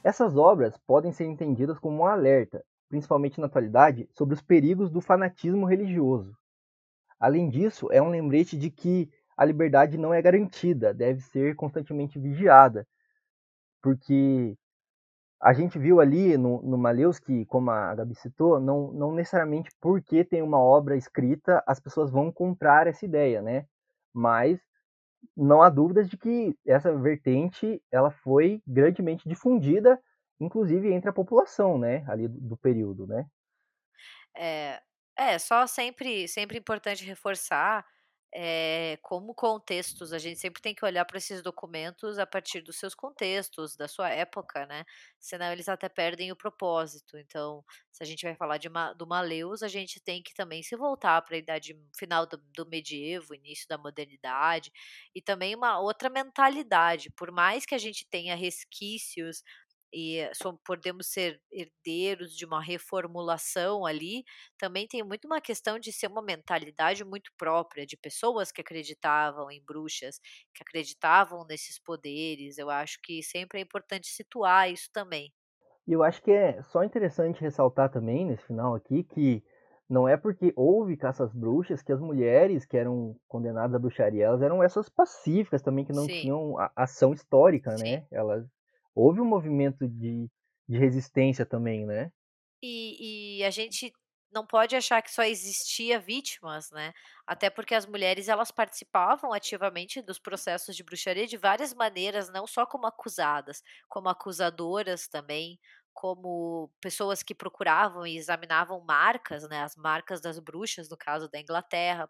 Essas 0.04 0.36
obras 0.36 0.76
podem 0.78 1.12
ser 1.12 1.26
entendidas 1.26 1.78
como 1.78 2.02
um 2.02 2.06
alerta, 2.06 2.64
principalmente 2.88 3.38
na 3.38 3.46
atualidade, 3.46 4.08
sobre 4.12 4.34
os 4.34 4.42
perigos 4.42 4.90
do 4.90 5.00
fanatismo 5.00 5.64
religioso. 5.64 6.36
Além 7.20 7.48
disso, 7.48 7.88
é 7.92 8.02
um 8.02 8.10
lembrete 8.10 8.56
de 8.58 8.68
que 8.68 9.08
a 9.36 9.44
liberdade 9.44 9.98
não 9.98 10.12
é 10.12 10.20
garantida, 10.20 10.92
deve 10.92 11.20
ser 11.20 11.54
constantemente 11.56 12.18
vigiada. 12.18 12.86
Porque 13.82 14.56
a 15.40 15.52
gente 15.52 15.78
viu 15.78 16.00
ali 16.00 16.38
no, 16.38 16.62
no 16.62 16.78
Maleus 16.78 17.18
que, 17.18 17.44
como 17.46 17.70
a 17.70 17.94
Gabi 17.96 18.14
citou, 18.14 18.60
não, 18.60 18.92
não 18.92 19.12
necessariamente 19.12 19.70
porque 19.80 20.24
tem 20.24 20.40
uma 20.40 20.58
obra 20.58 20.96
escrita 20.96 21.62
as 21.66 21.80
pessoas 21.80 22.10
vão 22.10 22.30
comprar 22.30 22.86
essa 22.86 23.04
ideia, 23.04 23.42
né? 23.42 23.66
Mas 24.14 24.60
não 25.36 25.62
há 25.62 25.68
dúvidas 25.68 26.08
de 26.08 26.16
que 26.16 26.56
essa 26.64 26.96
vertente 26.96 27.82
ela 27.90 28.10
foi 28.10 28.62
grandemente 28.66 29.28
difundida, 29.28 30.00
inclusive 30.38 30.92
entre 30.92 31.10
a 31.10 31.12
população, 31.12 31.76
né? 31.76 32.04
Ali 32.08 32.28
do, 32.28 32.40
do 32.40 32.56
período, 32.56 33.06
né? 33.06 33.26
É, 34.36 34.80
é 35.16 35.38
só 35.40 35.66
sempre, 35.66 36.28
sempre 36.28 36.56
importante 36.56 37.04
reforçar 37.04 37.84
é, 38.34 38.98
como 39.02 39.34
contextos, 39.34 40.12
a 40.12 40.18
gente 40.18 40.38
sempre 40.40 40.62
tem 40.62 40.74
que 40.74 40.84
olhar 40.84 41.04
para 41.04 41.18
esses 41.18 41.42
documentos 41.42 42.18
a 42.18 42.26
partir 42.26 42.62
dos 42.62 42.76
seus 42.78 42.94
contextos, 42.94 43.76
da 43.76 43.86
sua 43.86 44.08
época, 44.08 44.66
né? 44.66 44.84
Senão 45.20 45.52
eles 45.52 45.68
até 45.68 45.88
perdem 45.88 46.32
o 46.32 46.36
propósito. 46.36 47.18
Então, 47.18 47.64
se 47.90 48.02
a 48.02 48.06
gente 48.06 48.24
vai 48.24 48.34
falar 48.34 48.56
de 48.58 48.68
uma, 48.68 48.92
do 48.94 49.06
Maleus, 49.06 49.62
a 49.62 49.68
gente 49.68 50.00
tem 50.00 50.22
que 50.22 50.34
também 50.34 50.62
se 50.62 50.74
voltar 50.76 51.20
para 51.22 51.36
a 51.36 51.38
idade 51.38 51.78
final 51.96 52.26
do, 52.26 52.38
do 52.56 52.66
medievo, 52.66 53.34
início 53.34 53.68
da 53.68 53.76
modernidade, 53.76 54.72
e 55.14 55.20
também 55.20 55.54
uma 55.54 55.78
outra 55.78 56.08
mentalidade. 56.08 57.10
Por 57.10 57.30
mais 57.30 57.66
que 57.66 57.74
a 57.74 57.78
gente 57.78 58.06
tenha 58.08 58.34
resquícios 58.34 59.42
e 59.92 60.28
podemos 60.64 61.08
ser 61.08 61.40
herdeiros 61.50 62.34
de 62.36 62.44
uma 62.46 62.62
reformulação 62.62 63.84
ali, 63.86 64.24
também 64.58 64.86
tem 64.88 65.02
muito 65.02 65.26
uma 65.26 65.40
questão 65.40 65.78
de 65.78 65.92
ser 65.92 66.06
uma 66.08 66.22
mentalidade 66.22 67.04
muito 67.04 67.30
própria 67.38 67.86
de 67.86 67.96
pessoas 67.96 68.50
que 68.52 68.60
acreditavam 68.60 69.50
em 69.50 69.62
bruxas, 69.64 70.18
que 70.54 70.62
acreditavam 70.62 71.44
nesses 71.46 71.78
poderes. 71.78 72.58
Eu 72.58 72.70
acho 72.70 72.98
que 73.02 73.22
sempre 73.22 73.58
é 73.60 73.62
importante 73.62 74.08
situar 74.08 74.70
isso 74.70 74.88
também. 74.92 75.32
E 75.86 75.92
eu 75.92 76.02
acho 76.02 76.22
que 76.22 76.30
é 76.30 76.62
só 76.62 76.84
interessante 76.84 77.40
ressaltar 77.40 77.90
também 77.90 78.24
nesse 78.24 78.44
final 78.44 78.74
aqui 78.74 79.02
que 79.02 79.42
não 79.88 80.08
é 80.08 80.16
porque 80.16 80.52
houve 80.56 80.96
caças 80.96 81.32
bruxas 81.32 81.82
que 81.82 81.92
as 81.92 82.00
mulheres 82.00 82.64
que 82.64 82.76
eram 82.76 83.16
condenadas 83.28 83.74
à 83.74 83.78
bruxaria, 83.78 84.24
elas 84.24 84.42
eram 84.42 84.62
essas 84.62 84.88
pacíficas 84.88 85.60
também 85.62 85.84
que 85.84 85.92
não 85.92 86.08
Sim. 86.08 86.08
tinham 86.08 86.54
ação 86.76 87.12
histórica, 87.12 87.76
Sim. 87.76 87.76
né? 87.76 88.06
Elas 88.10 88.46
houve 88.94 89.20
um 89.20 89.24
movimento 89.24 89.88
de, 89.88 90.28
de 90.68 90.78
resistência 90.78 91.46
também, 91.46 91.86
né? 91.86 92.10
E, 92.62 93.38
e 93.40 93.44
a 93.44 93.50
gente 93.50 93.92
não 94.32 94.46
pode 94.46 94.74
achar 94.74 95.02
que 95.02 95.10
só 95.12 95.22
existia 95.24 96.00
vítimas, 96.00 96.70
né? 96.70 96.92
Até 97.26 97.50
porque 97.50 97.74
as 97.74 97.84
mulheres 97.86 98.28
elas 98.28 98.50
participavam 98.50 99.32
ativamente 99.32 100.00
dos 100.00 100.18
processos 100.18 100.74
de 100.74 100.82
bruxaria 100.82 101.26
de 101.26 101.36
várias 101.36 101.74
maneiras, 101.74 102.30
não 102.30 102.46
só 102.46 102.64
como 102.64 102.86
acusadas, 102.86 103.62
como 103.88 104.08
acusadoras 104.08 105.06
também, 105.08 105.58
como 105.94 106.70
pessoas 106.80 107.22
que 107.22 107.34
procuravam 107.34 108.06
e 108.06 108.16
examinavam 108.16 108.80
marcas, 108.84 109.48
né, 109.48 109.62
as 109.62 109.76
marcas 109.76 110.20
das 110.20 110.38
bruxas, 110.38 110.88
no 110.90 110.96
caso 110.96 111.28
da 111.30 111.40
Inglaterra, 111.40 112.08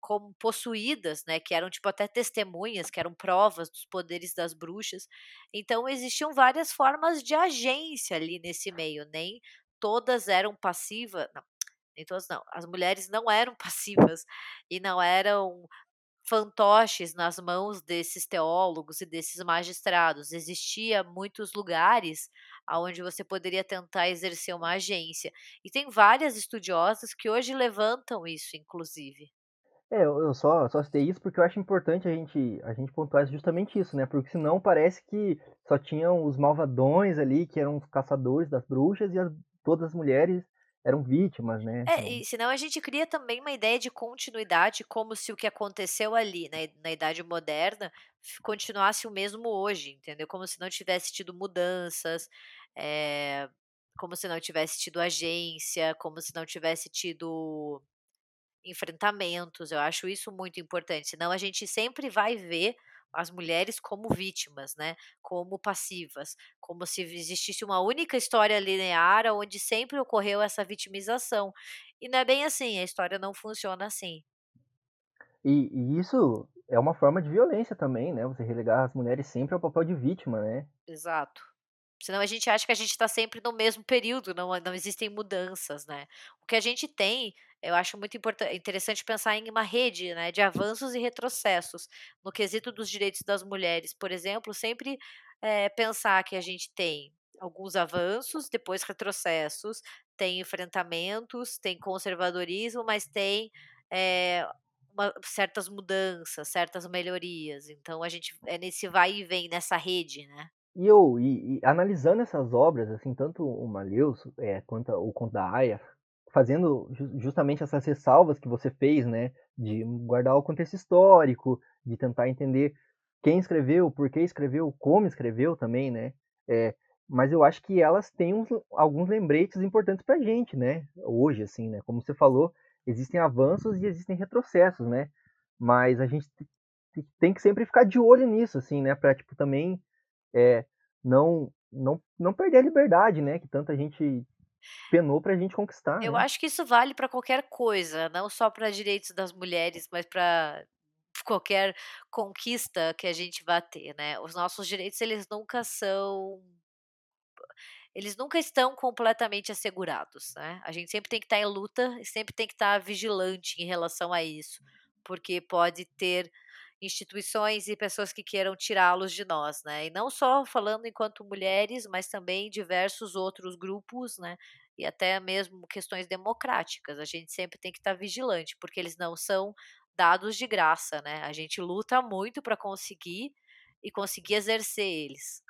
como 0.00 0.34
possuídas, 0.34 1.24
né, 1.26 1.40
que 1.40 1.54
eram 1.54 1.70
tipo 1.70 1.88
até 1.88 2.08
testemunhas, 2.08 2.90
que 2.90 3.00
eram 3.00 3.14
provas 3.14 3.70
dos 3.70 3.84
poderes 3.86 4.34
das 4.34 4.52
bruxas. 4.54 5.06
Então 5.52 5.88
existiam 5.88 6.32
várias 6.34 6.72
formas 6.72 7.22
de 7.22 7.34
agência 7.34 8.16
ali 8.16 8.38
nesse 8.42 8.72
meio, 8.72 9.06
nem 9.12 9.40
todas 9.80 10.28
eram 10.28 10.54
passivas, 10.54 11.28
não, 11.34 11.42
nem 11.96 12.06
todas 12.06 12.28
não. 12.28 12.42
As 12.52 12.66
mulheres 12.66 13.08
não 13.08 13.30
eram 13.30 13.54
passivas 13.58 14.24
e 14.70 14.80
não 14.80 15.00
eram 15.02 15.68
fantoches 16.24 17.14
nas 17.14 17.38
mãos 17.38 17.82
desses 17.82 18.26
teólogos 18.26 19.00
e 19.00 19.06
desses 19.06 19.42
magistrados. 19.44 20.32
Existia 20.32 21.02
muitos 21.02 21.52
lugares 21.54 22.30
aonde 22.70 23.02
você 23.02 23.24
poderia 23.24 23.64
tentar 23.64 24.08
exercer 24.08 24.54
uma 24.54 24.70
agência. 24.70 25.32
E 25.64 25.70
tem 25.70 25.90
várias 25.90 26.36
estudiosas 26.36 27.12
que 27.12 27.28
hoje 27.28 27.54
levantam 27.54 28.26
isso, 28.26 28.56
inclusive. 28.56 29.28
É, 29.92 30.04
eu 30.04 30.32
só, 30.32 30.68
só 30.68 30.82
citei 30.84 31.02
isso 31.02 31.20
porque 31.20 31.40
eu 31.40 31.44
acho 31.44 31.58
importante 31.58 32.06
a 32.06 32.14
gente, 32.14 32.60
a 32.62 32.72
gente 32.72 32.92
pontuar 32.92 33.26
justamente 33.26 33.76
isso, 33.76 33.96
né? 33.96 34.06
Porque 34.06 34.30
senão 34.30 34.60
parece 34.60 35.04
que 35.06 35.36
só 35.66 35.76
tinham 35.76 36.24
os 36.24 36.36
malvadões 36.36 37.18
ali, 37.18 37.44
que 37.44 37.58
eram 37.58 37.76
os 37.76 37.84
caçadores 37.86 38.48
das 38.48 38.64
bruxas, 38.64 39.12
e 39.12 39.18
as, 39.18 39.32
todas 39.64 39.88
as 39.88 39.94
mulheres 39.94 40.44
eram 40.84 41.02
vítimas, 41.02 41.62
né? 41.64 41.84
É, 41.88 41.94
então... 41.94 42.08
e 42.08 42.24
senão 42.24 42.48
a 42.48 42.56
gente 42.56 42.80
cria 42.80 43.06
também 43.06 43.40
uma 43.40 43.50
ideia 43.50 43.78
de 43.78 43.90
continuidade, 43.90 44.84
como 44.84 45.14
se 45.16 45.32
o 45.32 45.36
que 45.36 45.46
aconteceu 45.46 46.14
ali 46.14 46.48
na, 46.48 46.58
na 46.82 46.92
Idade 46.92 47.22
Moderna 47.22 47.92
continuasse 48.42 49.06
o 49.06 49.10
mesmo 49.10 49.48
hoje, 49.48 49.92
entendeu? 49.92 50.26
Como 50.26 50.46
se 50.46 50.60
não 50.60 50.68
tivesse 50.68 51.12
tido 51.12 51.34
mudanças, 51.34 52.28
é, 52.76 53.48
como 53.98 54.16
se 54.16 54.28
não 54.28 54.40
tivesse 54.40 54.78
tido 54.78 55.00
agência, 55.00 55.94
como 55.96 56.20
se 56.20 56.34
não 56.34 56.46
tivesse 56.46 56.88
tido 56.88 57.82
enfrentamentos. 58.64 59.70
Eu 59.70 59.78
acho 59.80 60.08
isso 60.08 60.32
muito 60.32 60.60
importante. 60.60 61.08
Senão 61.08 61.30
a 61.30 61.36
gente 61.36 61.66
sempre 61.66 62.08
vai 62.08 62.36
ver 62.36 62.74
as 63.12 63.30
mulheres 63.30 63.80
como 63.80 64.08
vítimas, 64.08 64.74
né? 64.76 64.94
Como 65.20 65.58
passivas, 65.58 66.36
como 66.60 66.86
se 66.86 67.02
existisse 67.02 67.64
uma 67.64 67.80
única 67.80 68.16
história 68.16 68.58
linear 68.58 69.26
onde 69.26 69.58
sempre 69.58 69.98
ocorreu 69.98 70.40
essa 70.40 70.64
vitimização. 70.64 71.52
E 72.00 72.08
não 72.08 72.18
é 72.20 72.24
bem 72.24 72.44
assim, 72.44 72.78
a 72.78 72.84
história 72.84 73.18
não 73.18 73.34
funciona 73.34 73.86
assim. 73.86 74.22
E, 75.44 75.70
e 75.72 75.98
isso 75.98 76.48
é 76.68 76.78
uma 76.78 76.94
forma 76.94 77.20
de 77.20 77.28
violência 77.28 77.74
também, 77.74 78.12
né? 78.12 78.26
Você 78.26 78.44
relegar 78.44 78.84
as 78.84 78.94
mulheres 78.94 79.26
sempre 79.26 79.54
ao 79.54 79.60
papel 79.60 79.84
de 79.84 79.94
vítima, 79.94 80.40
né? 80.40 80.66
Exato. 80.86 81.42
Senão 82.00 82.20
a 82.20 82.26
gente 82.26 82.48
acha 82.48 82.64
que 82.66 82.72
a 82.72 82.74
gente 82.74 82.90
está 82.90 83.06
sempre 83.06 83.40
no 83.44 83.52
mesmo 83.52 83.84
período, 83.84 84.34
não, 84.34 84.48
não 84.60 84.74
existem 84.74 85.08
mudanças, 85.10 85.86
né? 85.86 86.06
O 86.42 86.46
que 86.46 86.56
a 86.56 86.60
gente 86.60 86.88
tem, 86.88 87.34
eu 87.62 87.74
acho 87.74 87.98
muito 87.98 88.18
interessante 88.52 89.04
pensar 89.04 89.36
em 89.36 89.50
uma 89.50 89.62
rede 89.62 90.14
né, 90.14 90.32
de 90.32 90.40
avanços 90.40 90.94
e 90.94 90.98
retrocessos. 90.98 91.88
No 92.24 92.32
quesito 92.32 92.72
dos 92.72 92.88
direitos 92.88 93.20
das 93.22 93.42
mulheres, 93.42 93.92
por 93.94 94.10
exemplo, 94.10 94.54
sempre 94.54 94.98
é, 95.42 95.68
pensar 95.68 96.24
que 96.24 96.36
a 96.36 96.40
gente 96.40 96.70
tem 96.74 97.12
alguns 97.38 97.76
avanços, 97.76 98.48
depois 98.48 98.82
retrocessos, 98.82 99.80
tem 100.16 100.40
enfrentamentos, 100.40 101.58
tem 101.58 101.78
conservadorismo, 101.78 102.84
mas 102.84 103.06
tem 103.06 103.50
é, 103.90 104.46
uma, 104.92 105.12
certas 105.24 105.68
mudanças, 105.68 106.48
certas 106.48 106.86
melhorias. 106.86 107.68
Então 107.68 108.02
a 108.02 108.08
gente 108.08 108.34
é 108.46 108.58
nesse 108.58 108.88
vai 108.88 109.12
e 109.12 109.24
vem 109.24 109.48
nessa 109.48 109.76
rede, 109.76 110.26
né? 110.26 110.50
E 110.80 110.86
eu, 110.86 111.20
e, 111.20 111.58
e 111.58 111.60
analisando 111.62 112.22
essas 112.22 112.54
obras, 112.54 112.90
assim, 112.90 113.14
tanto 113.14 113.46
o 113.46 113.68
Malheus 113.68 114.26
é, 114.38 114.62
quanto 114.62 114.90
o 114.92 115.12
Conto 115.12 115.34
da 115.34 115.46
Aya, 115.52 115.78
fazendo 116.32 116.90
justamente 117.18 117.62
essas 117.62 117.84
ressalvas 117.84 118.38
que 118.40 118.48
você 118.48 118.70
fez, 118.70 119.04
né, 119.04 119.30
de 119.58 119.84
guardar 119.84 120.34
o 120.36 120.42
contexto 120.42 120.72
histórico, 120.72 121.60
de 121.84 121.98
tentar 121.98 122.30
entender 122.30 122.72
quem 123.22 123.38
escreveu, 123.38 123.90
por 123.90 124.08
que 124.08 124.20
escreveu, 124.20 124.74
como 124.78 125.06
escreveu 125.06 125.54
também, 125.54 125.90
né, 125.90 126.14
é, 126.48 126.74
mas 127.06 127.30
eu 127.30 127.44
acho 127.44 127.62
que 127.62 127.82
elas 127.82 128.10
têm 128.10 128.32
uns, 128.32 128.48
alguns 128.72 129.10
lembretes 129.10 129.60
importantes 129.60 130.02
para 130.02 130.18
gente, 130.18 130.56
né, 130.56 130.86
hoje, 131.04 131.42
assim, 131.42 131.68
né, 131.68 131.80
como 131.84 132.00
você 132.00 132.14
falou, 132.14 132.54
existem 132.86 133.20
avanços 133.20 133.76
e 133.76 133.84
existem 133.84 134.16
retrocessos, 134.16 134.88
né, 134.88 135.10
mas 135.58 136.00
a 136.00 136.06
gente 136.06 136.26
tem 137.18 137.34
que 137.34 137.42
sempre 137.42 137.66
ficar 137.66 137.84
de 137.84 137.98
olho 137.98 138.26
nisso, 138.26 138.56
assim, 138.56 138.80
né, 138.80 138.94
para 138.94 139.14
tipo 139.14 139.36
também 139.36 139.78
é, 140.34 140.64
não, 141.04 141.52
não, 141.72 142.00
não 142.18 142.32
perder 142.32 142.58
a 142.58 142.62
liberdade, 142.62 143.20
né? 143.20 143.38
Que 143.38 143.48
tanta 143.48 143.76
gente 143.76 144.24
penou 144.90 145.20
para 145.20 145.32
a 145.32 145.36
gente 145.36 145.54
conquistar. 145.54 146.02
Eu 146.02 146.12
né? 146.12 146.18
acho 146.20 146.38
que 146.38 146.46
isso 146.46 146.64
vale 146.64 146.94
para 146.94 147.08
qualquer 147.08 147.48
coisa, 147.48 148.08
não 148.10 148.28
só 148.28 148.50
para 148.50 148.70
direitos 148.70 149.10
das 149.10 149.32
mulheres, 149.32 149.88
mas 149.90 150.06
para 150.06 150.64
qualquer 151.24 151.74
conquista 152.10 152.94
que 152.96 153.06
a 153.06 153.12
gente 153.12 153.44
vá 153.44 153.60
ter, 153.60 153.94
né? 153.96 154.18
Os 154.20 154.34
nossos 154.34 154.66
direitos 154.66 155.00
eles 155.00 155.26
nunca 155.30 155.64
são 155.64 156.42
eles 157.94 158.16
nunca 158.16 158.38
estão 158.38 158.74
completamente 158.76 159.50
assegurados, 159.50 160.32
né? 160.36 160.60
A 160.64 160.70
gente 160.70 160.90
sempre 160.90 161.08
tem 161.08 161.18
que 161.18 161.26
estar 161.26 161.38
em 161.38 161.44
luta 161.44 161.96
e 162.00 162.04
sempre 162.04 162.32
tem 162.32 162.46
que 162.46 162.54
estar 162.54 162.78
vigilante 162.78 163.60
em 163.60 163.66
relação 163.66 164.12
a 164.12 164.22
isso, 164.22 164.62
porque 165.04 165.40
pode 165.40 165.84
ter 165.84 166.30
instituições 166.82 167.68
e 167.68 167.76
pessoas 167.76 168.12
que 168.12 168.22
queiram 168.22 168.56
tirá-los 168.56 169.12
de 169.12 169.24
nós, 169.24 169.62
né? 169.64 169.86
E 169.86 169.90
não 169.90 170.10
só 170.10 170.44
falando 170.44 170.86
enquanto 170.86 171.24
mulheres, 171.24 171.86
mas 171.86 172.08
também 172.08 172.50
diversos 172.50 173.14
outros 173.16 173.56
grupos, 173.56 174.18
né? 174.18 174.36
E 174.78 174.84
até 174.86 175.20
mesmo 175.20 175.66
questões 175.66 176.06
democráticas. 176.06 176.98
A 176.98 177.04
gente 177.04 177.32
sempre 177.32 177.58
tem 177.58 177.72
que 177.72 177.78
estar 177.78 177.94
vigilante, 177.94 178.56
porque 178.60 178.80
eles 178.80 178.96
não 178.96 179.16
são 179.16 179.54
dados 179.96 180.36
de 180.36 180.46
graça, 180.46 181.02
né? 181.02 181.22
A 181.24 181.32
gente 181.32 181.60
luta 181.60 182.00
muito 182.02 182.42
para 182.42 182.56
conseguir 182.56 183.32
e 183.82 183.90
conseguir 183.90 184.34
exercer 184.34 184.84
eles. 184.86 185.42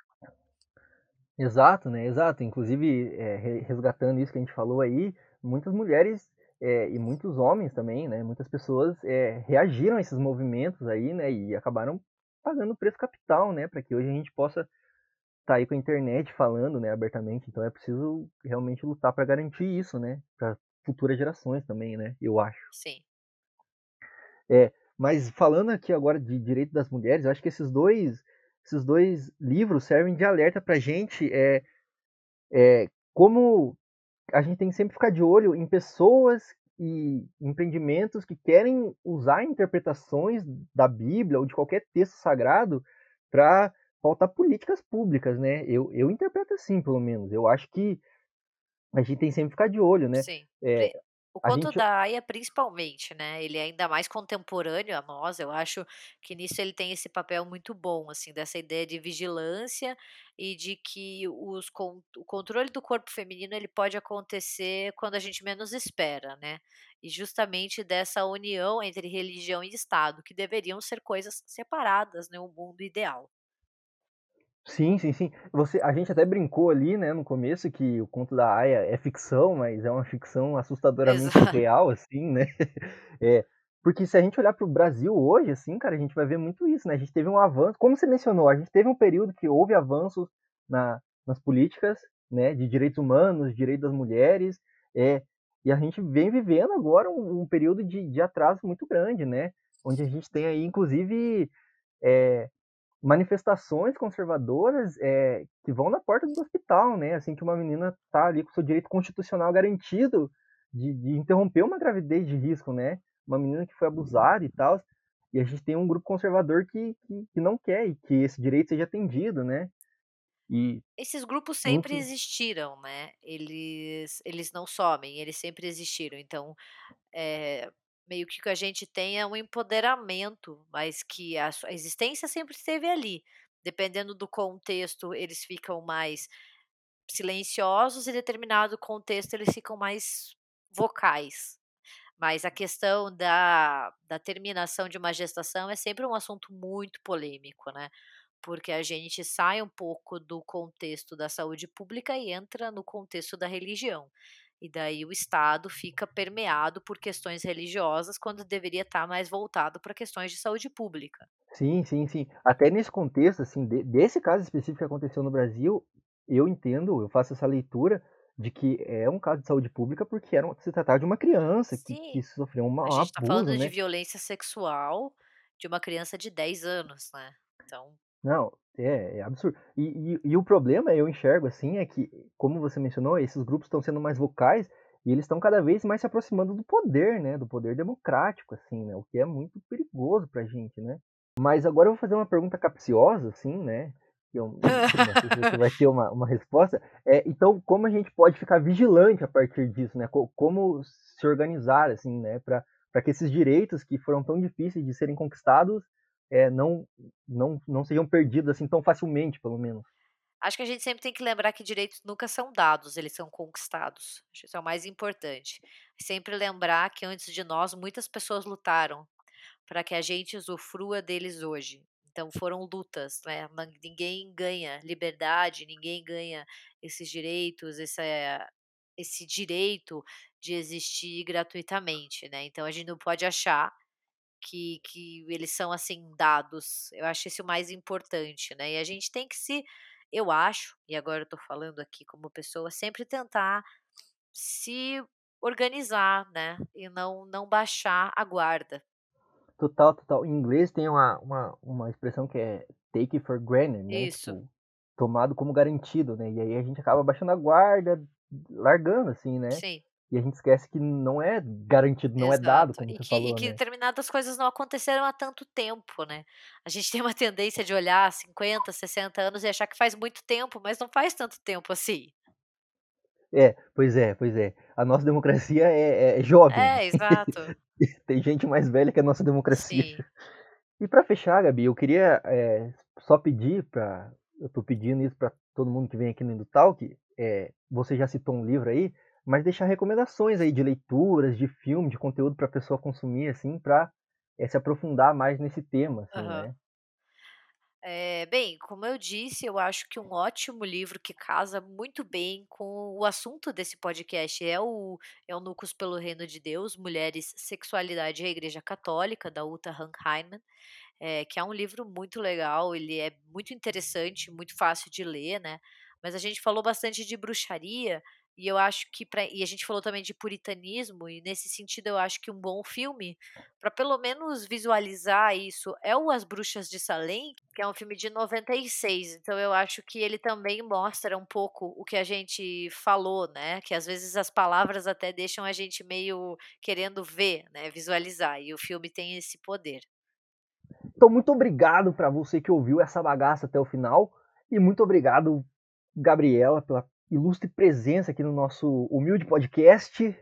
Exato, 1.37 1.89
né? 1.89 2.05
Exato. 2.05 2.43
Inclusive, 2.43 3.15
é, 3.15 3.35
resgatando 3.61 4.19
isso 4.19 4.31
que 4.31 4.37
a 4.37 4.41
gente 4.41 4.53
falou 4.53 4.81
aí, 4.81 5.13
muitas 5.41 5.73
mulheres 5.73 6.29
é, 6.61 6.89
e 6.89 6.99
muitos 6.99 7.39
homens 7.39 7.73
também, 7.73 8.07
né? 8.07 8.21
Muitas 8.21 8.47
pessoas 8.47 8.95
é, 9.03 9.43
reagiram 9.47 9.97
a 9.97 10.01
esses 10.01 10.17
movimentos 10.17 10.87
aí, 10.87 11.11
né? 11.11 11.31
E 11.31 11.55
acabaram 11.55 11.99
pagando 12.43 12.73
o 12.73 12.77
preço 12.77 12.97
capital, 12.97 13.51
né? 13.51 13.67
Para 13.67 13.81
que 13.81 13.95
hoje 13.95 14.07
a 14.07 14.13
gente 14.13 14.31
possa 14.31 14.61
estar 14.61 14.69
tá 15.45 15.53
aí 15.55 15.65
com 15.65 15.73
a 15.73 15.77
internet 15.77 16.31
falando, 16.33 16.79
né? 16.79 16.91
Abertamente. 16.91 17.49
Então 17.49 17.63
é 17.63 17.69
preciso 17.71 18.29
realmente 18.45 18.85
lutar 18.85 19.11
para 19.11 19.25
garantir 19.25 19.65
isso, 19.65 19.97
né? 19.97 20.21
Para 20.37 20.55
futuras 20.85 21.17
gerações 21.17 21.65
também, 21.65 21.97
né? 21.97 22.15
Eu 22.21 22.39
acho. 22.39 22.67
Sim. 22.71 23.01
É, 24.47 24.71
mas 24.95 25.31
falando 25.31 25.71
aqui 25.71 25.91
agora 25.91 26.19
de 26.19 26.37
direito 26.37 26.71
das 26.73 26.89
mulheres, 26.91 27.25
eu 27.25 27.31
acho 27.31 27.41
que 27.41 27.47
esses 27.47 27.71
dois, 27.71 28.23
esses 28.63 28.85
dois 28.85 29.31
livros 29.39 29.85
servem 29.85 30.13
de 30.13 30.23
alerta 30.23 30.61
para 30.61 30.77
gente 30.77 31.27
é, 31.33 31.63
é, 32.51 32.87
como 33.13 33.75
a 34.31 34.41
gente 34.41 34.57
tem 34.57 34.69
que 34.69 34.75
sempre 34.75 34.93
ficar 34.93 35.09
de 35.09 35.21
olho 35.21 35.55
em 35.55 35.65
pessoas 35.65 36.55
e 36.79 37.23
empreendimentos 37.39 38.25
que 38.25 38.35
querem 38.35 38.95
usar 39.03 39.43
interpretações 39.43 40.43
da 40.73 40.87
Bíblia 40.87 41.39
ou 41.39 41.45
de 41.45 41.53
qualquer 41.53 41.85
texto 41.93 42.13
sagrado 42.13 42.83
para 43.29 43.73
pautar 44.01 44.29
políticas 44.29 44.81
públicas, 44.81 45.39
né? 45.39 45.63
Eu, 45.65 45.93
eu 45.93 46.09
interpreto 46.09 46.53
assim, 46.53 46.81
pelo 46.81 46.99
menos. 46.99 47.31
Eu 47.31 47.47
acho 47.47 47.69
que 47.69 47.99
a 48.93 49.01
gente 49.01 49.19
tem 49.19 49.31
sempre 49.31 49.49
que 49.49 49.53
ficar 49.53 49.67
de 49.67 49.79
olho, 49.79 50.09
né? 50.09 50.21
Sim. 50.23 50.45
É, 50.61 50.91
o 51.33 51.39
conto 51.39 51.67
gente... 51.67 51.77
da 51.77 51.99
Aya, 52.01 52.21
principalmente, 52.21 53.13
né? 53.13 53.43
Ele 53.43 53.57
é 53.57 53.63
ainda 53.63 53.87
mais 53.87 54.07
contemporâneo 54.07 54.97
a 54.97 55.01
nós. 55.01 55.39
Eu 55.39 55.49
acho 55.51 55.85
que 56.21 56.35
nisso 56.35 56.59
ele 56.59 56.73
tem 56.73 56.91
esse 56.91 57.07
papel 57.07 57.45
muito 57.45 57.73
bom, 57.73 58.09
assim, 58.09 58.33
dessa 58.33 58.57
ideia 58.57 58.85
de 58.85 58.99
vigilância 58.99 59.95
e 60.37 60.55
de 60.55 60.75
que 60.75 61.27
os, 61.29 61.67
o 62.17 62.25
controle 62.25 62.69
do 62.69 62.81
corpo 62.81 63.09
feminino 63.09 63.53
ele 63.55 63.67
pode 63.67 63.95
acontecer 63.95 64.91
quando 64.97 65.15
a 65.15 65.19
gente 65.19 65.43
menos 65.43 65.71
espera, 65.71 66.35
né? 66.41 66.59
E 67.01 67.09
justamente 67.09 67.83
dessa 67.83 68.25
união 68.25 68.83
entre 68.83 69.07
religião 69.07 69.63
e 69.63 69.69
Estado, 69.69 70.21
que 70.23 70.33
deveriam 70.33 70.81
ser 70.81 71.01
coisas 71.01 71.41
separadas, 71.45 72.29
né? 72.29 72.39
O 72.39 72.49
mundo 72.49 72.81
ideal. 72.81 73.29
Sim, 74.65 74.97
sim, 74.97 75.11
sim. 75.11 75.31
Você, 75.51 75.81
a 75.81 75.91
gente 75.91 76.11
até 76.11 76.23
brincou 76.23 76.69
ali, 76.69 76.95
né, 76.95 77.13
no 77.13 77.23
começo 77.23 77.71
que 77.71 77.99
o 77.99 78.07
conto 78.07 78.35
da 78.35 78.55
Aya 78.55 78.85
é 78.85 78.95
ficção, 78.97 79.55
mas 79.55 79.83
é 79.83 79.91
uma 79.91 80.05
ficção 80.05 80.55
assustadoramente 80.55 81.35
Exato. 81.37 81.51
real, 81.51 81.89
assim, 81.89 82.31
né? 82.31 82.45
É, 83.23 83.45
porque 83.83 84.07
se 84.07 84.17
a 84.17 84.21
gente 84.21 84.39
olhar 84.39 84.51
para 84.53 84.65
o 84.65 84.69
Brasil 84.69 85.15
hoje, 85.15 85.51
assim, 85.51 85.77
cara, 85.77 85.95
a 85.95 85.97
gente 85.97 86.15
vai 86.15 86.25
ver 86.25 86.37
muito 86.37 86.67
isso, 86.67 86.87
né? 86.87 86.95
A 86.95 86.97
gente 86.97 87.13
teve 87.13 87.29
um 87.29 87.37
avanço, 87.37 87.77
como 87.77 87.95
você 87.95 88.07
mencionou, 88.07 88.49
a 88.49 88.55
gente 88.55 88.71
teve 88.71 88.89
um 88.89 88.95
período 88.95 89.33
que 89.33 89.47
houve 89.47 89.75
avanços 89.75 90.27
na, 90.67 90.99
nas 91.25 91.39
políticas, 91.39 91.99
né, 92.29 92.55
de 92.55 92.67
direitos 92.67 92.97
humanos, 92.97 93.55
direitos 93.55 93.83
das 93.83 93.93
mulheres, 93.93 94.59
é, 94.95 95.21
e 95.63 95.71
a 95.71 95.75
gente 95.75 96.01
vem 96.01 96.31
vivendo 96.31 96.73
agora 96.73 97.09
um, 97.09 97.41
um 97.41 97.47
período 97.47 97.83
de, 97.83 98.09
de 98.09 98.21
atraso 98.21 98.61
muito 98.63 98.87
grande, 98.87 99.25
né? 99.25 99.51
Onde 99.85 100.01
a 100.01 100.07
gente 100.07 100.29
tem 100.29 100.45
aí, 100.45 100.63
inclusive, 100.63 101.49
é, 102.03 102.49
manifestações 103.01 103.97
conservadoras 103.97 104.95
é, 104.99 105.45
que 105.63 105.71
vão 105.71 105.89
na 105.89 105.99
porta 105.99 106.27
do 106.27 106.39
hospital, 106.39 106.97
né? 106.97 107.15
Assim 107.15 107.35
que 107.35 107.43
uma 107.43 107.55
menina 107.55 107.97
tá 108.11 108.27
ali 108.27 108.43
com 108.43 108.53
seu 108.53 108.61
direito 108.61 108.87
constitucional 108.87 109.51
garantido 109.51 110.31
de, 110.71 110.93
de 110.93 111.17
interromper 111.17 111.63
uma 111.63 111.79
gravidez 111.79 112.27
de 112.27 112.35
risco, 112.35 112.71
né? 112.71 112.99
Uma 113.27 113.39
menina 113.39 113.65
que 113.65 113.73
foi 113.73 113.87
abusada 113.87 114.45
e 114.45 114.49
tal. 114.49 114.81
E 115.33 115.39
a 115.39 115.43
gente 115.43 115.63
tem 115.63 115.75
um 115.75 115.87
grupo 115.87 116.05
conservador 116.05 116.65
que, 116.65 116.95
que, 117.07 117.25
que 117.33 117.41
não 117.41 117.57
quer 117.57 117.95
que 118.05 118.13
esse 118.15 118.41
direito 118.41 118.69
seja 118.69 118.83
atendido, 118.83 119.43
né? 119.43 119.69
E 120.49 120.83
esses 120.97 121.23
grupos 121.23 121.57
sempre 121.57 121.93
muito... 121.93 122.03
existiram, 122.03 122.79
né? 122.81 123.11
Eles, 123.23 124.21
eles 124.25 124.51
não 124.51 124.67
somem, 124.67 125.19
eles 125.19 125.37
sempre 125.37 125.65
existiram. 125.65 126.17
Então, 126.17 126.53
é, 127.15 127.71
meio 128.11 128.27
que 128.27 128.49
a 128.49 128.55
gente 128.55 128.85
tem 128.85 129.17
é 129.17 129.25
um 129.25 129.37
empoderamento, 129.37 130.61
mas 130.69 131.01
que 131.01 131.37
a, 131.37 131.49
a 131.63 131.71
existência 131.71 132.27
sempre 132.27 132.53
esteve 132.53 132.85
ali. 132.85 133.23
Dependendo 133.63 134.13
do 134.13 134.27
contexto, 134.27 135.13
eles 135.13 135.45
ficam 135.45 135.79
mais 135.79 136.27
silenciosos 137.09 138.07
e 138.07 138.11
determinado 138.11 138.77
contexto 138.77 139.33
eles 139.33 139.53
ficam 139.53 139.77
mais 139.77 140.35
vocais. 140.71 141.57
Mas 142.19 142.43
a 142.43 142.51
questão 142.51 143.15
da, 143.15 143.93
da 144.03 144.19
terminação 144.19 144.89
de 144.89 144.97
uma 144.97 145.13
gestação 145.13 145.69
é 145.69 145.75
sempre 145.77 146.05
um 146.05 146.13
assunto 146.13 146.51
muito 146.51 146.99
polêmico, 147.03 147.71
né? 147.71 147.89
Porque 148.41 148.73
a 148.73 148.83
gente 148.83 149.23
sai 149.23 149.61
um 149.61 149.69
pouco 149.69 150.19
do 150.19 150.43
contexto 150.43 151.15
da 151.15 151.29
saúde 151.29 151.65
pública 151.65 152.17
e 152.17 152.31
entra 152.31 152.71
no 152.71 152.83
contexto 152.83 153.37
da 153.37 153.47
religião. 153.47 154.11
E 154.61 154.69
daí 154.69 155.03
o 155.03 155.11
Estado 155.11 155.69
fica 155.69 156.05
permeado 156.05 156.79
por 156.79 156.99
questões 156.99 157.43
religiosas 157.43 158.17
quando 158.17 158.45
deveria 158.45 158.83
estar 158.83 159.07
mais 159.07 159.27
voltado 159.27 159.79
para 159.79 159.93
questões 159.93 160.31
de 160.31 160.37
saúde 160.37 160.69
pública. 160.69 161.27
Sim, 161.51 161.83
sim, 161.83 162.05
sim. 162.05 162.27
Até 162.45 162.69
nesse 162.69 162.91
contexto, 162.91 163.41
assim, 163.41 163.65
de, 163.65 163.83
desse 163.83 164.21
caso 164.21 164.43
específico 164.43 164.77
que 164.77 164.83
aconteceu 164.83 165.23
no 165.23 165.31
Brasil, 165.31 165.83
eu 166.27 166.47
entendo, 166.47 167.01
eu 167.01 167.09
faço 167.09 167.33
essa 167.33 167.47
leitura 167.47 168.03
de 168.37 168.51
que 168.51 168.77
é 168.85 169.09
um 169.09 169.19
caso 169.19 169.41
de 169.41 169.47
saúde 169.47 169.69
pública 169.69 170.05
porque 170.05 170.35
era, 170.35 170.47
se 170.59 170.71
tratava 170.71 170.99
de 170.99 171.05
uma 171.05 171.17
criança 171.17 171.75
que, 171.75 171.95
que, 171.95 172.21
sofreu 172.21 172.65
uma, 172.65 172.85
A 172.85 172.91
gente 172.91 173.05
está 173.07 173.25
falando 173.25 173.49
né? 173.49 173.57
de 173.57 173.67
violência 173.67 174.19
sexual 174.19 175.11
de 175.57 175.67
uma 175.67 175.79
criança 175.79 176.17
de 176.17 176.29
10 176.29 176.63
anos, 176.63 177.09
né? 177.13 177.33
Então. 177.63 177.93
Não, 178.23 178.51
é, 178.77 179.19
é 179.19 179.21
absurdo. 179.21 179.57
E, 179.75 180.13
e, 180.13 180.21
e, 180.31 180.37
o 180.37 180.43
problema, 180.43 180.93
eu 180.93 181.07
enxergo 181.07 181.47
assim, 181.47 181.77
é 181.77 181.85
que, 181.85 182.09
como 182.37 182.59
você 182.59 182.79
mencionou, 182.79 183.17
esses 183.17 183.43
grupos 183.43 183.65
estão 183.65 183.81
sendo 183.81 183.99
mais 183.99 184.17
vocais 184.17 184.69
e 185.05 185.11
eles 185.11 185.25
estão 185.25 185.39
cada 185.39 185.61
vez 185.61 185.83
mais 185.83 186.01
se 186.01 186.07
aproximando 186.07 186.53
do 186.53 186.63
poder, 186.63 187.19
né? 187.19 187.37
Do 187.37 187.47
poder 187.47 187.75
democrático, 187.75 188.55
assim, 188.55 188.85
né? 188.85 188.95
O 188.95 189.03
que 189.03 189.19
é 189.19 189.25
muito 189.25 189.59
perigoso 189.69 190.27
pra 190.27 190.45
gente, 190.45 190.79
né? 190.79 190.99
Mas 191.39 191.65
agora 191.65 191.87
eu 191.87 191.93
vou 191.93 191.99
fazer 191.99 192.15
uma 192.15 192.25
pergunta 192.25 192.57
capciosa, 192.57 193.29
assim, 193.29 193.57
né? 193.57 193.93
eu 194.33 194.47
não 194.47 194.59
sei 194.61 195.51
se 195.51 195.57
vai 195.57 195.69
ter 195.69 195.87
uma, 195.87 196.09
uma 196.11 196.27
resposta. 196.27 196.81
É, 197.05 197.27
então, 197.27 197.61
como 197.65 197.85
a 197.85 197.89
gente 197.89 198.11
pode 198.11 198.39
ficar 198.39 198.59
vigilante 198.59 199.23
a 199.23 199.27
partir 199.27 199.67
disso, 199.69 199.97
né? 199.97 200.07
Como 200.35 200.81
se 200.83 201.27
organizar, 201.27 201.91
assim, 201.91 202.19
né? 202.19 202.39
Para 202.39 203.01
que 203.03 203.11
esses 203.11 203.29
direitos 203.29 203.83
que 203.83 203.97
foram 203.97 204.23
tão 204.23 204.39
difíceis 204.39 204.85
de 204.85 204.93
serem 204.93 205.15
conquistados 205.15 205.83
é, 206.31 206.49
não, 206.49 206.87
não, 207.27 207.61
não 207.67 207.83
sejam 207.83 208.07
perdidos 208.07 208.49
assim 208.49 208.67
tão 208.67 208.81
facilmente, 208.81 209.39
pelo 209.39 209.57
menos. 209.57 209.85
Acho 210.39 210.57
que 210.57 210.63
a 210.63 210.65
gente 210.65 210.81
sempre 210.81 211.03
tem 211.03 211.13
que 211.13 211.23
lembrar 211.23 211.51
que 211.51 211.63
direitos 211.63 212.01
nunca 212.03 212.27
são 212.27 212.51
dados, 212.51 212.97
eles 212.97 213.13
são 213.13 213.29
conquistados. 213.29 214.23
Acho 214.31 214.41
que 214.41 214.47
isso 214.47 214.57
é 214.57 214.59
o 214.59 214.63
mais 214.63 214.85
importante. 214.85 215.61
Sempre 216.01 216.35
lembrar 216.35 216.89
que 216.89 217.05
antes 217.05 217.31
de 217.31 217.43
nós, 217.43 217.75
muitas 217.75 218.07
pessoas 218.07 218.45
lutaram 218.45 219.07
para 219.67 219.83
que 219.83 219.93
a 219.93 220.01
gente 220.01 220.35
usufrua 220.35 221.01
deles 221.01 221.43
hoje. 221.43 221.85
Então 222.11 222.29
foram 222.31 222.67
lutas, 222.73 223.21
né? 223.25 223.47
Ninguém 223.83 224.33
ganha 224.33 224.79
liberdade, 224.83 225.65
ninguém 225.65 226.03
ganha 226.03 226.45
esses 226.81 227.09
direitos, 227.09 227.77
esse, 227.77 228.01
esse 228.97 229.25
direito 229.25 230.03
de 230.39 230.55
existir 230.55 231.23
gratuitamente, 231.23 232.27
né? 232.29 232.43
Então 232.45 232.65
a 232.65 232.71
gente 232.71 232.87
não 232.87 232.97
pode 232.97 233.25
achar 233.25 233.71
que, 234.41 234.81
que 234.83 235.25
eles 235.29 235.51
são 235.51 235.71
assim 235.71 236.11
dados. 236.17 236.91
Eu 236.93 237.05
acho 237.05 237.27
isso 237.27 237.43
o 237.43 237.45
mais 237.45 237.69
importante, 237.69 238.55
né? 238.57 238.73
E 238.73 238.77
a 238.77 238.83
gente 238.83 239.11
tem 239.11 239.27
que 239.27 239.35
se, 239.35 239.63
eu 240.11 240.31
acho, 240.31 240.75
e 240.87 240.95
agora 240.95 241.23
eu 241.23 241.29
tô 241.29 241.37
falando 241.37 241.79
aqui 241.79 242.03
como 242.05 242.29
pessoa, 242.29 242.71
sempre 242.71 243.05
tentar 243.05 243.63
se 244.33 245.03
organizar, 245.41 246.29
né? 246.31 246.57
E 246.75 246.89
não 246.89 247.25
não 247.25 247.47
baixar 247.47 248.11
a 248.15 248.23
guarda. 248.23 248.83
Total, 249.57 249.93
total. 249.93 250.25
Em 250.25 250.31
inglês 250.31 250.71
tem 250.71 250.89
uma, 250.89 251.19
uma, 251.19 251.57
uma 251.61 251.89
expressão 251.89 252.27
que 252.27 252.37
é 252.37 252.65
take 252.91 253.19
for 253.19 253.39
granted, 253.39 253.83
né? 253.83 253.93
Isso. 253.93 254.33
Tipo, 254.33 254.49
tomado 254.97 255.35
como 255.35 255.53
garantido, 255.53 256.15
né? 256.15 256.31
E 256.31 256.39
aí 256.39 256.57
a 256.57 256.63
gente 256.63 256.81
acaba 256.81 257.03
baixando 257.03 257.31
a 257.31 257.35
guarda, 257.35 258.03
largando, 258.49 259.09
assim, 259.11 259.39
né? 259.39 259.49
Sim. 259.51 259.83
E 260.11 260.17
a 260.17 260.21
gente 260.21 260.33
esquece 260.33 260.67
que 260.69 260.77
não 260.77 261.21
é 261.21 261.41
garantido, 261.45 262.19
não 262.19 262.33
Exato. 262.33 262.41
é 262.41 262.45
dado, 262.45 262.73
como 262.73 262.89
e 262.89 262.97
que, 262.97 263.07
falou, 263.07 263.29
E 263.29 263.33
que 263.33 263.45
né? 263.45 263.51
determinadas 263.51 264.09
coisas 264.09 264.37
não 264.37 264.45
aconteceram 264.45 265.05
há 265.05 265.13
tanto 265.13 265.45
tempo, 265.55 266.03
né? 266.05 266.25
A 266.65 266.69
gente 266.69 266.91
tem 266.91 266.99
uma 266.99 267.13
tendência 267.13 267.63
de 267.63 267.73
olhar 267.73 268.11
50, 268.11 268.71
60 268.73 269.21
anos 269.21 269.43
e 269.43 269.47
achar 269.47 269.67
que 269.67 269.77
faz 269.77 269.95
muito 269.95 270.21
tempo, 270.25 270.59
mas 270.61 270.77
não 270.77 270.89
faz 270.93 271.13
tanto 271.13 271.37
tempo 271.45 271.71
assim. 271.71 272.07
É, 273.33 273.55
pois 273.73 273.95
é, 273.95 274.13
pois 274.13 274.35
é. 274.35 274.53
A 274.75 274.83
nossa 274.83 275.05
democracia 275.05 275.65
é, 275.69 276.19
é 276.19 276.23
jovem. 276.23 276.59
É, 276.59 276.85
exato. 276.85 277.55
Tem 278.05 278.21
gente 278.21 278.45
mais 278.45 278.67
velha 278.67 278.91
que 278.91 278.99
a 278.99 279.03
nossa 279.03 279.23
democracia. 279.23 279.81
Sim. 279.81 280.03
E 280.81 280.87
para 280.87 281.05
fechar, 281.05 281.43
Gabi, 281.43 281.65
eu 281.65 281.75
queria 281.75 282.21
é, 282.25 282.73
só 282.99 283.17
pedir 283.17 283.63
para, 283.63 284.11
eu 284.39 284.49
tô 284.49 284.61
pedindo 284.61 285.03
isso 285.03 285.15
para 285.15 285.31
todo 285.55 285.69
mundo 285.69 285.87
que 285.87 285.95
vem 285.95 286.09
aqui 286.09 286.23
no 286.23 286.33
Indutalk, 286.33 286.97
é, 287.17 287.53
você 287.69 287.95
já 287.95 288.07
citou 288.07 288.35
um 288.35 288.45
livro 288.45 288.69
aí, 288.69 288.91
mas 289.31 289.45
deixar 289.45 289.65
recomendações 289.65 290.41
aí 290.41 290.51
de 290.51 290.61
leituras, 290.61 291.37
de 291.37 291.47
filme, 291.47 291.89
de 291.89 291.97
conteúdo 291.97 292.35
para 292.35 292.47
a 292.47 292.51
pessoa 292.51 292.77
consumir, 292.77 293.29
assim, 293.29 293.57
para 293.57 293.89
é, 294.37 294.45
se 294.45 294.57
aprofundar 294.57 295.15
mais 295.15 295.39
nesse 295.39 295.61
tema, 295.61 296.01
assim, 296.03 296.19
uhum. 296.19 296.27
né? 296.27 296.55
É, 297.81 298.25
bem, 298.25 298.57
como 298.59 298.85
eu 298.85 298.97
disse, 298.97 299.45
eu 299.45 299.57
acho 299.57 299.87
que 299.89 300.01
um 300.01 300.11
ótimo 300.11 300.65
livro 300.65 300.99
que 300.99 301.13
casa 301.13 301.61
muito 301.61 302.03
bem 302.03 302.45
com 302.49 302.97
o 302.99 303.05
assunto 303.05 303.53
desse 303.53 303.77
podcast 303.77 304.45
é 304.45 304.59
o 304.59 304.99
Eunucos 305.25 305.71
pelo 305.71 305.95
Reino 305.95 306.27
de 306.27 306.41
Deus, 306.41 306.75
Mulheres, 306.75 307.33
Sexualidade 307.37 308.21
e 308.21 308.25
a 308.25 308.29
Igreja 308.29 308.61
Católica, 308.61 309.31
da 309.31 309.45
Uta 309.45 309.71
Hankheiman, 309.71 310.41
é, 310.99 311.23
que 311.23 311.39
é 311.39 311.43
um 311.43 311.53
livro 311.53 311.85
muito 311.85 312.19
legal, 312.19 312.75
ele 312.75 312.99
é 312.99 313.15
muito 313.29 313.53
interessante, 313.53 314.29
muito 314.29 314.57
fácil 314.57 314.91
de 314.91 315.05
ler, 315.05 315.39
né? 315.39 315.57
Mas 316.03 316.15
a 316.15 316.17
gente 316.17 316.41
falou 316.41 316.63
bastante 316.63 317.05
de 317.05 317.15
bruxaria, 317.15 318.01
e 318.37 318.47
eu 318.47 318.57
acho 318.57 318.87
que 318.91 319.05
pra, 319.05 319.23
e 319.25 319.43
a 319.43 319.45
gente 319.45 319.65
falou 319.65 319.81
também 319.81 320.01
de 320.01 320.13
puritanismo 320.13 321.09
e 321.09 321.21
nesse 321.21 321.49
sentido 321.49 321.87
eu 321.87 321.97
acho 321.97 322.19
que 322.21 322.31
um 322.31 322.39
bom 322.39 322.63
filme 322.63 323.17
para 323.59 323.69
pelo 323.69 323.97
menos 323.97 324.47
visualizar 324.47 325.35
isso 325.35 325.75
é 325.83 325.95
o 325.95 326.09
As 326.09 326.23
Bruxas 326.23 326.67
de 326.69 326.79
Salem, 326.79 327.35
que 327.53 327.61
é 327.61 327.67
um 327.67 327.73
filme 327.73 327.95
de 327.95 328.09
96. 328.09 329.15
Então 329.15 329.37
eu 329.37 329.53
acho 329.53 329.83
que 329.83 329.99
ele 329.99 330.17
também 330.17 330.61
mostra 330.61 331.17
um 331.17 331.25
pouco 331.25 331.73
o 331.77 331.83
que 331.83 331.95
a 331.95 332.03
gente 332.03 332.69
falou, 332.71 333.31
né? 333.31 333.61
Que 333.61 333.73
às 333.73 333.85
vezes 333.85 334.15
as 334.15 334.29
palavras 334.29 334.87
até 334.87 335.13
deixam 335.13 335.45
a 335.45 335.51
gente 335.51 335.83
meio 335.83 336.37
querendo 336.61 337.03
ver, 337.03 337.45
né, 337.53 337.69
visualizar, 337.69 338.41
e 338.41 338.53
o 338.53 338.57
filme 338.57 338.89
tem 338.89 339.17
esse 339.17 339.37
poder. 339.37 339.81
Então 340.95 341.09
muito 341.09 341.31
obrigado 341.31 341.93
para 341.93 342.09
você 342.09 342.41
que 342.41 342.51
ouviu 342.51 342.81
essa 342.81 343.01
bagaça 343.03 343.45
até 343.45 343.59
o 343.59 343.65
final 343.65 344.11
e 344.49 344.59
muito 344.59 344.81
obrigado 344.83 345.45
Gabriela 345.95 346.61
pela 346.61 346.87
ilustre 347.11 347.49
presença 347.49 348.11
aqui 348.11 348.23
no 348.23 348.31
nosso 348.31 348.85
humilde 348.85 349.25
podcast. 349.25 350.17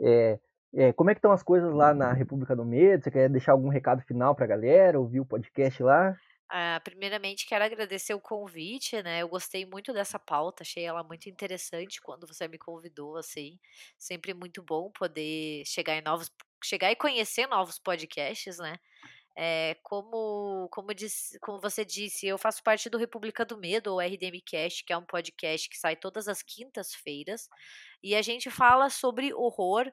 É, 0.00 0.38
é, 0.74 0.92
como 0.92 1.10
é 1.10 1.14
que 1.14 1.18
estão 1.18 1.32
as 1.32 1.42
coisas 1.42 1.72
lá 1.74 1.92
na 1.92 2.12
República 2.12 2.54
do 2.54 2.64
Medo? 2.64 3.02
Você 3.02 3.10
quer 3.10 3.28
deixar 3.28 3.52
algum 3.52 3.68
recado 3.68 4.02
final 4.02 4.34
para 4.34 4.44
a 4.44 4.48
galera? 4.48 5.00
Ouvir 5.00 5.20
o 5.20 5.26
podcast 5.26 5.82
lá? 5.82 6.16
Ah, 6.50 6.80
primeiramente, 6.82 7.46
quero 7.46 7.64
agradecer 7.64 8.14
o 8.14 8.20
convite, 8.20 9.02
né? 9.02 9.20
Eu 9.20 9.28
gostei 9.28 9.66
muito 9.66 9.92
dessa 9.92 10.18
pauta, 10.18 10.62
achei 10.62 10.84
ela 10.84 11.02
muito 11.02 11.28
interessante 11.28 12.00
quando 12.00 12.26
você 12.26 12.48
me 12.48 12.56
convidou, 12.56 13.18
assim. 13.18 13.58
Sempre 13.98 14.32
muito 14.32 14.62
bom 14.62 14.90
poder 14.90 15.62
chegar 15.66 15.94
em 15.96 16.00
novos, 16.00 16.30
chegar 16.64 16.90
e 16.90 16.96
conhecer 16.96 17.46
novos 17.48 17.78
podcasts, 17.78 18.58
né? 18.58 18.76
É, 19.40 19.76
como, 19.84 20.68
como, 20.72 20.92
disse, 20.92 21.38
como 21.38 21.60
você 21.60 21.84
disse, 21.84 22.26
eu 22.26 22.36
faço 22.36 22.60
parte 22.60 22.90
do 22.90 22.98
República 22.98 23.44
do 23.44 23.56
Medo, 23.56 23.92
ou 23.92 24.00
RDMcast, 24.00 24.84
que 24.84 24.92
é 24.92 24.98
um 24.98 25.06
podcast 25.06 25.68
que 25.68 25.78
sai 25.78 25.94
todas 25.94 26.26
as 26.26 26.42
quintas-feiras, 26.42 27.48
e 28.02 28.16
a 28.16 28.22
gente 28.22 28.50
fala 28.50 28.90
sobre 28.90 29.32
horror 29.32 29.92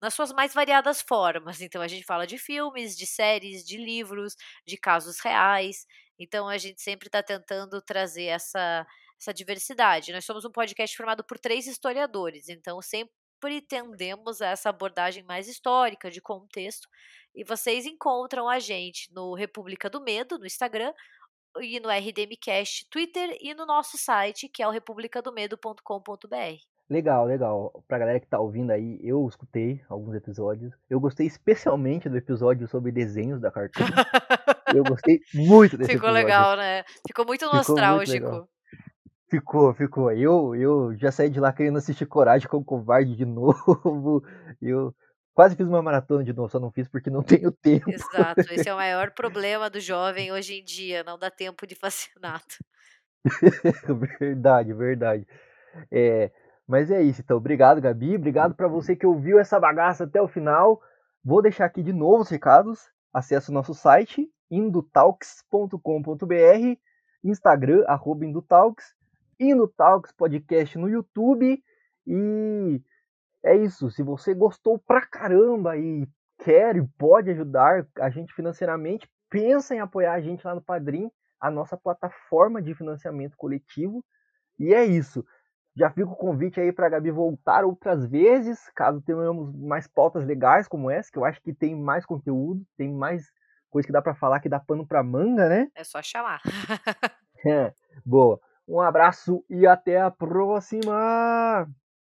nas 0.00 0.14
suas 0.14 0.32
mais 0.32 0.54
variadas 0.54 1.02
formas. 1.02 1.60
Então 1.60 1.82
a 1.82 1.88
gente 1.88 2.04
fala 2.04 2.26
de 2.26 2.38
filmes, 2.38 2.96
de 2.96 3.06
séries, 3.06 3.64
de 3.66 3.76
livros, 3.76 4.34
de 4.66 4.78
casos 4.78 5.20
reais. 5.20 5.86
Então 6.18 6.48
a 6.48 6.56
gente 6.56 6.80
sempre 6.80 7.08
está 7.08 7.22
tentando 7.22 7.82
trazer 7.82 8.24
essa, 8.24 8.86
essa 9.20 9.34
diversidade. 9.34 10.12
Nós 10.12 10.24
somos 10.24 10.44
um 10.46 10.50
podcast 10.50 10.96
formado 10.96 11.22
por 11.22 11.38
três 11.38 11.66
historiadores, 11.66 12.48
então 12.48 12.80
sempre 12.80 13.12
tendemos 13.68 14.40
a 14.40 14.48
essa 14.48 14.70
abordagem 14.70 15.22
mais 15.24 15.48
histórica, 15.48 16.10
de 16.10 16.20
contexto, 16.20 16.88
e 17.36 17.44
vocês 17.44 17.84
encontram 17.84 18.48
a 18.48 18.58
gente 18.58 19.12
no 19.14 19.34
República 19.34 19.90
do 19.90 20.00
Medo, 20.00 20.38
no 20.38 20.46
Instagram, 20.46 20.92
e 21.60 21.78
no 21.80 21.88
RDMcast 21.88 22.88
Twitter 22.90 23.36
e 23.40 23.54
no 23.54 23.66
nosso 23.66 23.96
site, 23.96 24.48
que 24.48 24.62
é 24.62 24.68
o 24.68 24.70
republicadomedo.com.br. 24.70 26.36
Legal, 26.88 27.26
legal. 27.26 27.84
Pra 27.88 27.98
galera 27.98 28.20
que 28.20 28.26
tá 28.26 28.38
ouvindo 28.38 28.70
aí, 28.70 28.98
eu 29.02 29.26
escutei 29.28 29.80
alguns 29.88 30.14
episódios. 30.14 30.72
Eu 30.88 31.00
gostei 31.00 31.26
especialmente 31.26 32.08
do 32.08 32.16
episódio 32.16 32.68
sobre 32.68 32.92
desenhos 32.92 33.40
da 33.40 33.50
Cartoon. 33.50 33.84
eu 34.74 34.84
gostei 34.84 35.20
muito 35.34 35.76
desse 35.76 35.92
Ficou 35.92 36.10
episódio. 36.10 36.26
legal, 36.26 36.56
né? 36.56 36.84
Ficou 37.06 37.26
muito 37.26 37.44
Ficou 37.44 37.56
nostálgico. 37.56 38.30
Muito 38.30 38.48
ficou, 39.28 39.74
ficou. 39.74 40.12
Eu, 40.12 40.54
eu 40.54 40.96
já 40.96 41.10
saí 41.10 41.28
de 41.28 41.40
lá 41.40 41.52
querendo 41.52 41.78
assistir 41.78 42.06
Coragem 42.06 42.48
com 42.48 42.58
o 42.58 42.64
Covarde 42.64 43.16
de 43.16 43.24
novo. 43.26 44.22
Eu 44.62 44.94
Quase 45.36 45.54
fiz 45.54 45.68
uma 45.68 45.82
maratona 45.82 46.24
de 46.24 46.32
novo, 46.32 46.48
só 46.48 46.58
não 46.58 46.70
fiz 46.70 46.88
porque 46.88 47.10
não 47.10 47.20
tenho 47.22 47.52
tempo. 47.52 47.90
Exato, 47.90 48.40
esse 48.50 48.66
é 48.66 48.72
o 48.72 48.78
maior 48.78 49.10
problema 49.10 49.68
do 49.68 49.78
jovem 49.78 50.32
hoje 50.32 50.54
em 50.54 50.64
dia, 50.64 51.04
não 51.04 51.18
dá 51.18 51.30
tempo 51.30 51.66
de 51.66 51.74
fascinato. 51.74 52.56
verdade, 54.18 54.72
verdade. 54.72 55.28
É, 55.92 56.30
mas 56.66 56.90
é 56.90 57.02
isso, 57.02 57.20
então. 57.20 57.36
Obrigado, 57.36 57.82
Gabi. 57.82 58.16
Obrigado 58.16 58.54
para 58.54 58.66
você 58.66 58.96
que 58.96 59.06
ouviu 59.06 59.38
essa 59.38 59.60
bagaça 59.60 60.04
até 60.04 60.22
o 60.22 60.26
final. 60.26 60.80
Vou 61.22 61.42
deixar 61.42 61.66
aqui 61.66 61.82
de 61.82 61.92
novo 61.92 62.22
os 62.22 62.30
recados. 62.30 62.90
Acesse 63.12 63.50
o 63.50 63.52
nosso 63.52 63.74
site, 63.74 64.26
indotalks.com.br, 64.50 66.78
Instagram, 67.22 67.84
arroba 67.86 68.24
Indotalks, 68.24 68.94
Indotalks 69.38 70.12
Podcast 70.12 70.78
no 70.78 70.88
YouTube 70.88 71.62
e 72.06 72.80
é 73.46 73.56
isso. 73.56 73.90
Se 73.90 74.02
você 74.02 74.34
gostou 74.34 74.78
pra 74.78 75.06
caramba 75.06 75.76
e 75.76 76.06
quer 76.38 76.76
e 76.76 76.86
pode 76.98 77.30
ajudar 77.30 77.86
a 77.98 78.10
gente 78.10 78.34
financeiramente, 78.34 79.08
pensa 79.30 79.74
em 79.74 79.80
apoiar 79.80 80.14
a 80.14 80.20
gente 80.20 80.44
lá 80.44 80.54
no 80.54 80.60
Padrim, 80.60 81.10
a 81.40 81.50
nossa 81.50 81.76
plataforma 81.76 82.60
de 82.60 82.74
financiamento 82.74 83.36
coletivo. 83.36 84.04
E 84.58 84.74
é 84.74 84.84
isso. 84.84 85.24
Já 85.76 85.90
fica 85.90 86.08
o 86.08 86.16
convite 86.16 86.60
aí 86.60 86.72
para 86.72 86.86
a 86.86 86.90
Gabi 86.90 87.10
voltar 87.10 87.64
outras 87.64 88.06
vezes, 88.06 88.70
caso 88.74 89.00
tenhamos 89.02 89.54
mais 89.54 89.86
pautas 89.86 90.24
legais 90.24 90.66
como 90.66 90.90
essa, 90.90 91.10
que 91.12 91.18
eu 91.18 91.24
acho 91.24 91.40
que 91.42 91.52
tem 91.52 91.76
mais 91.76 92.04
conteúdo, 92.04 92.64
tem 92.76 92.92
mais 92.92 93.30
coisa 93.70 93.86
que 93.86 93.92
dá 93.92 94.00
para 94.00 94.14
falar 94.14 94.40
que 94.40 94.48
dá 94.48 94.58
pano 94.58 94.86
para 94.86 95.02
manga, 95.02 95.48
né? 95.48 95.68
É 95.74 95.84
só 95.84 96.02
chamar. 96.02 96.40
é, 97.46 97.72
boa. 98.04 98.40
Um 98.66 98.80
abraço 98.80 99.44
e 99.50 99.66
até 99.66 100.00
a 100.00 100.10
próxima! 100.10 101.68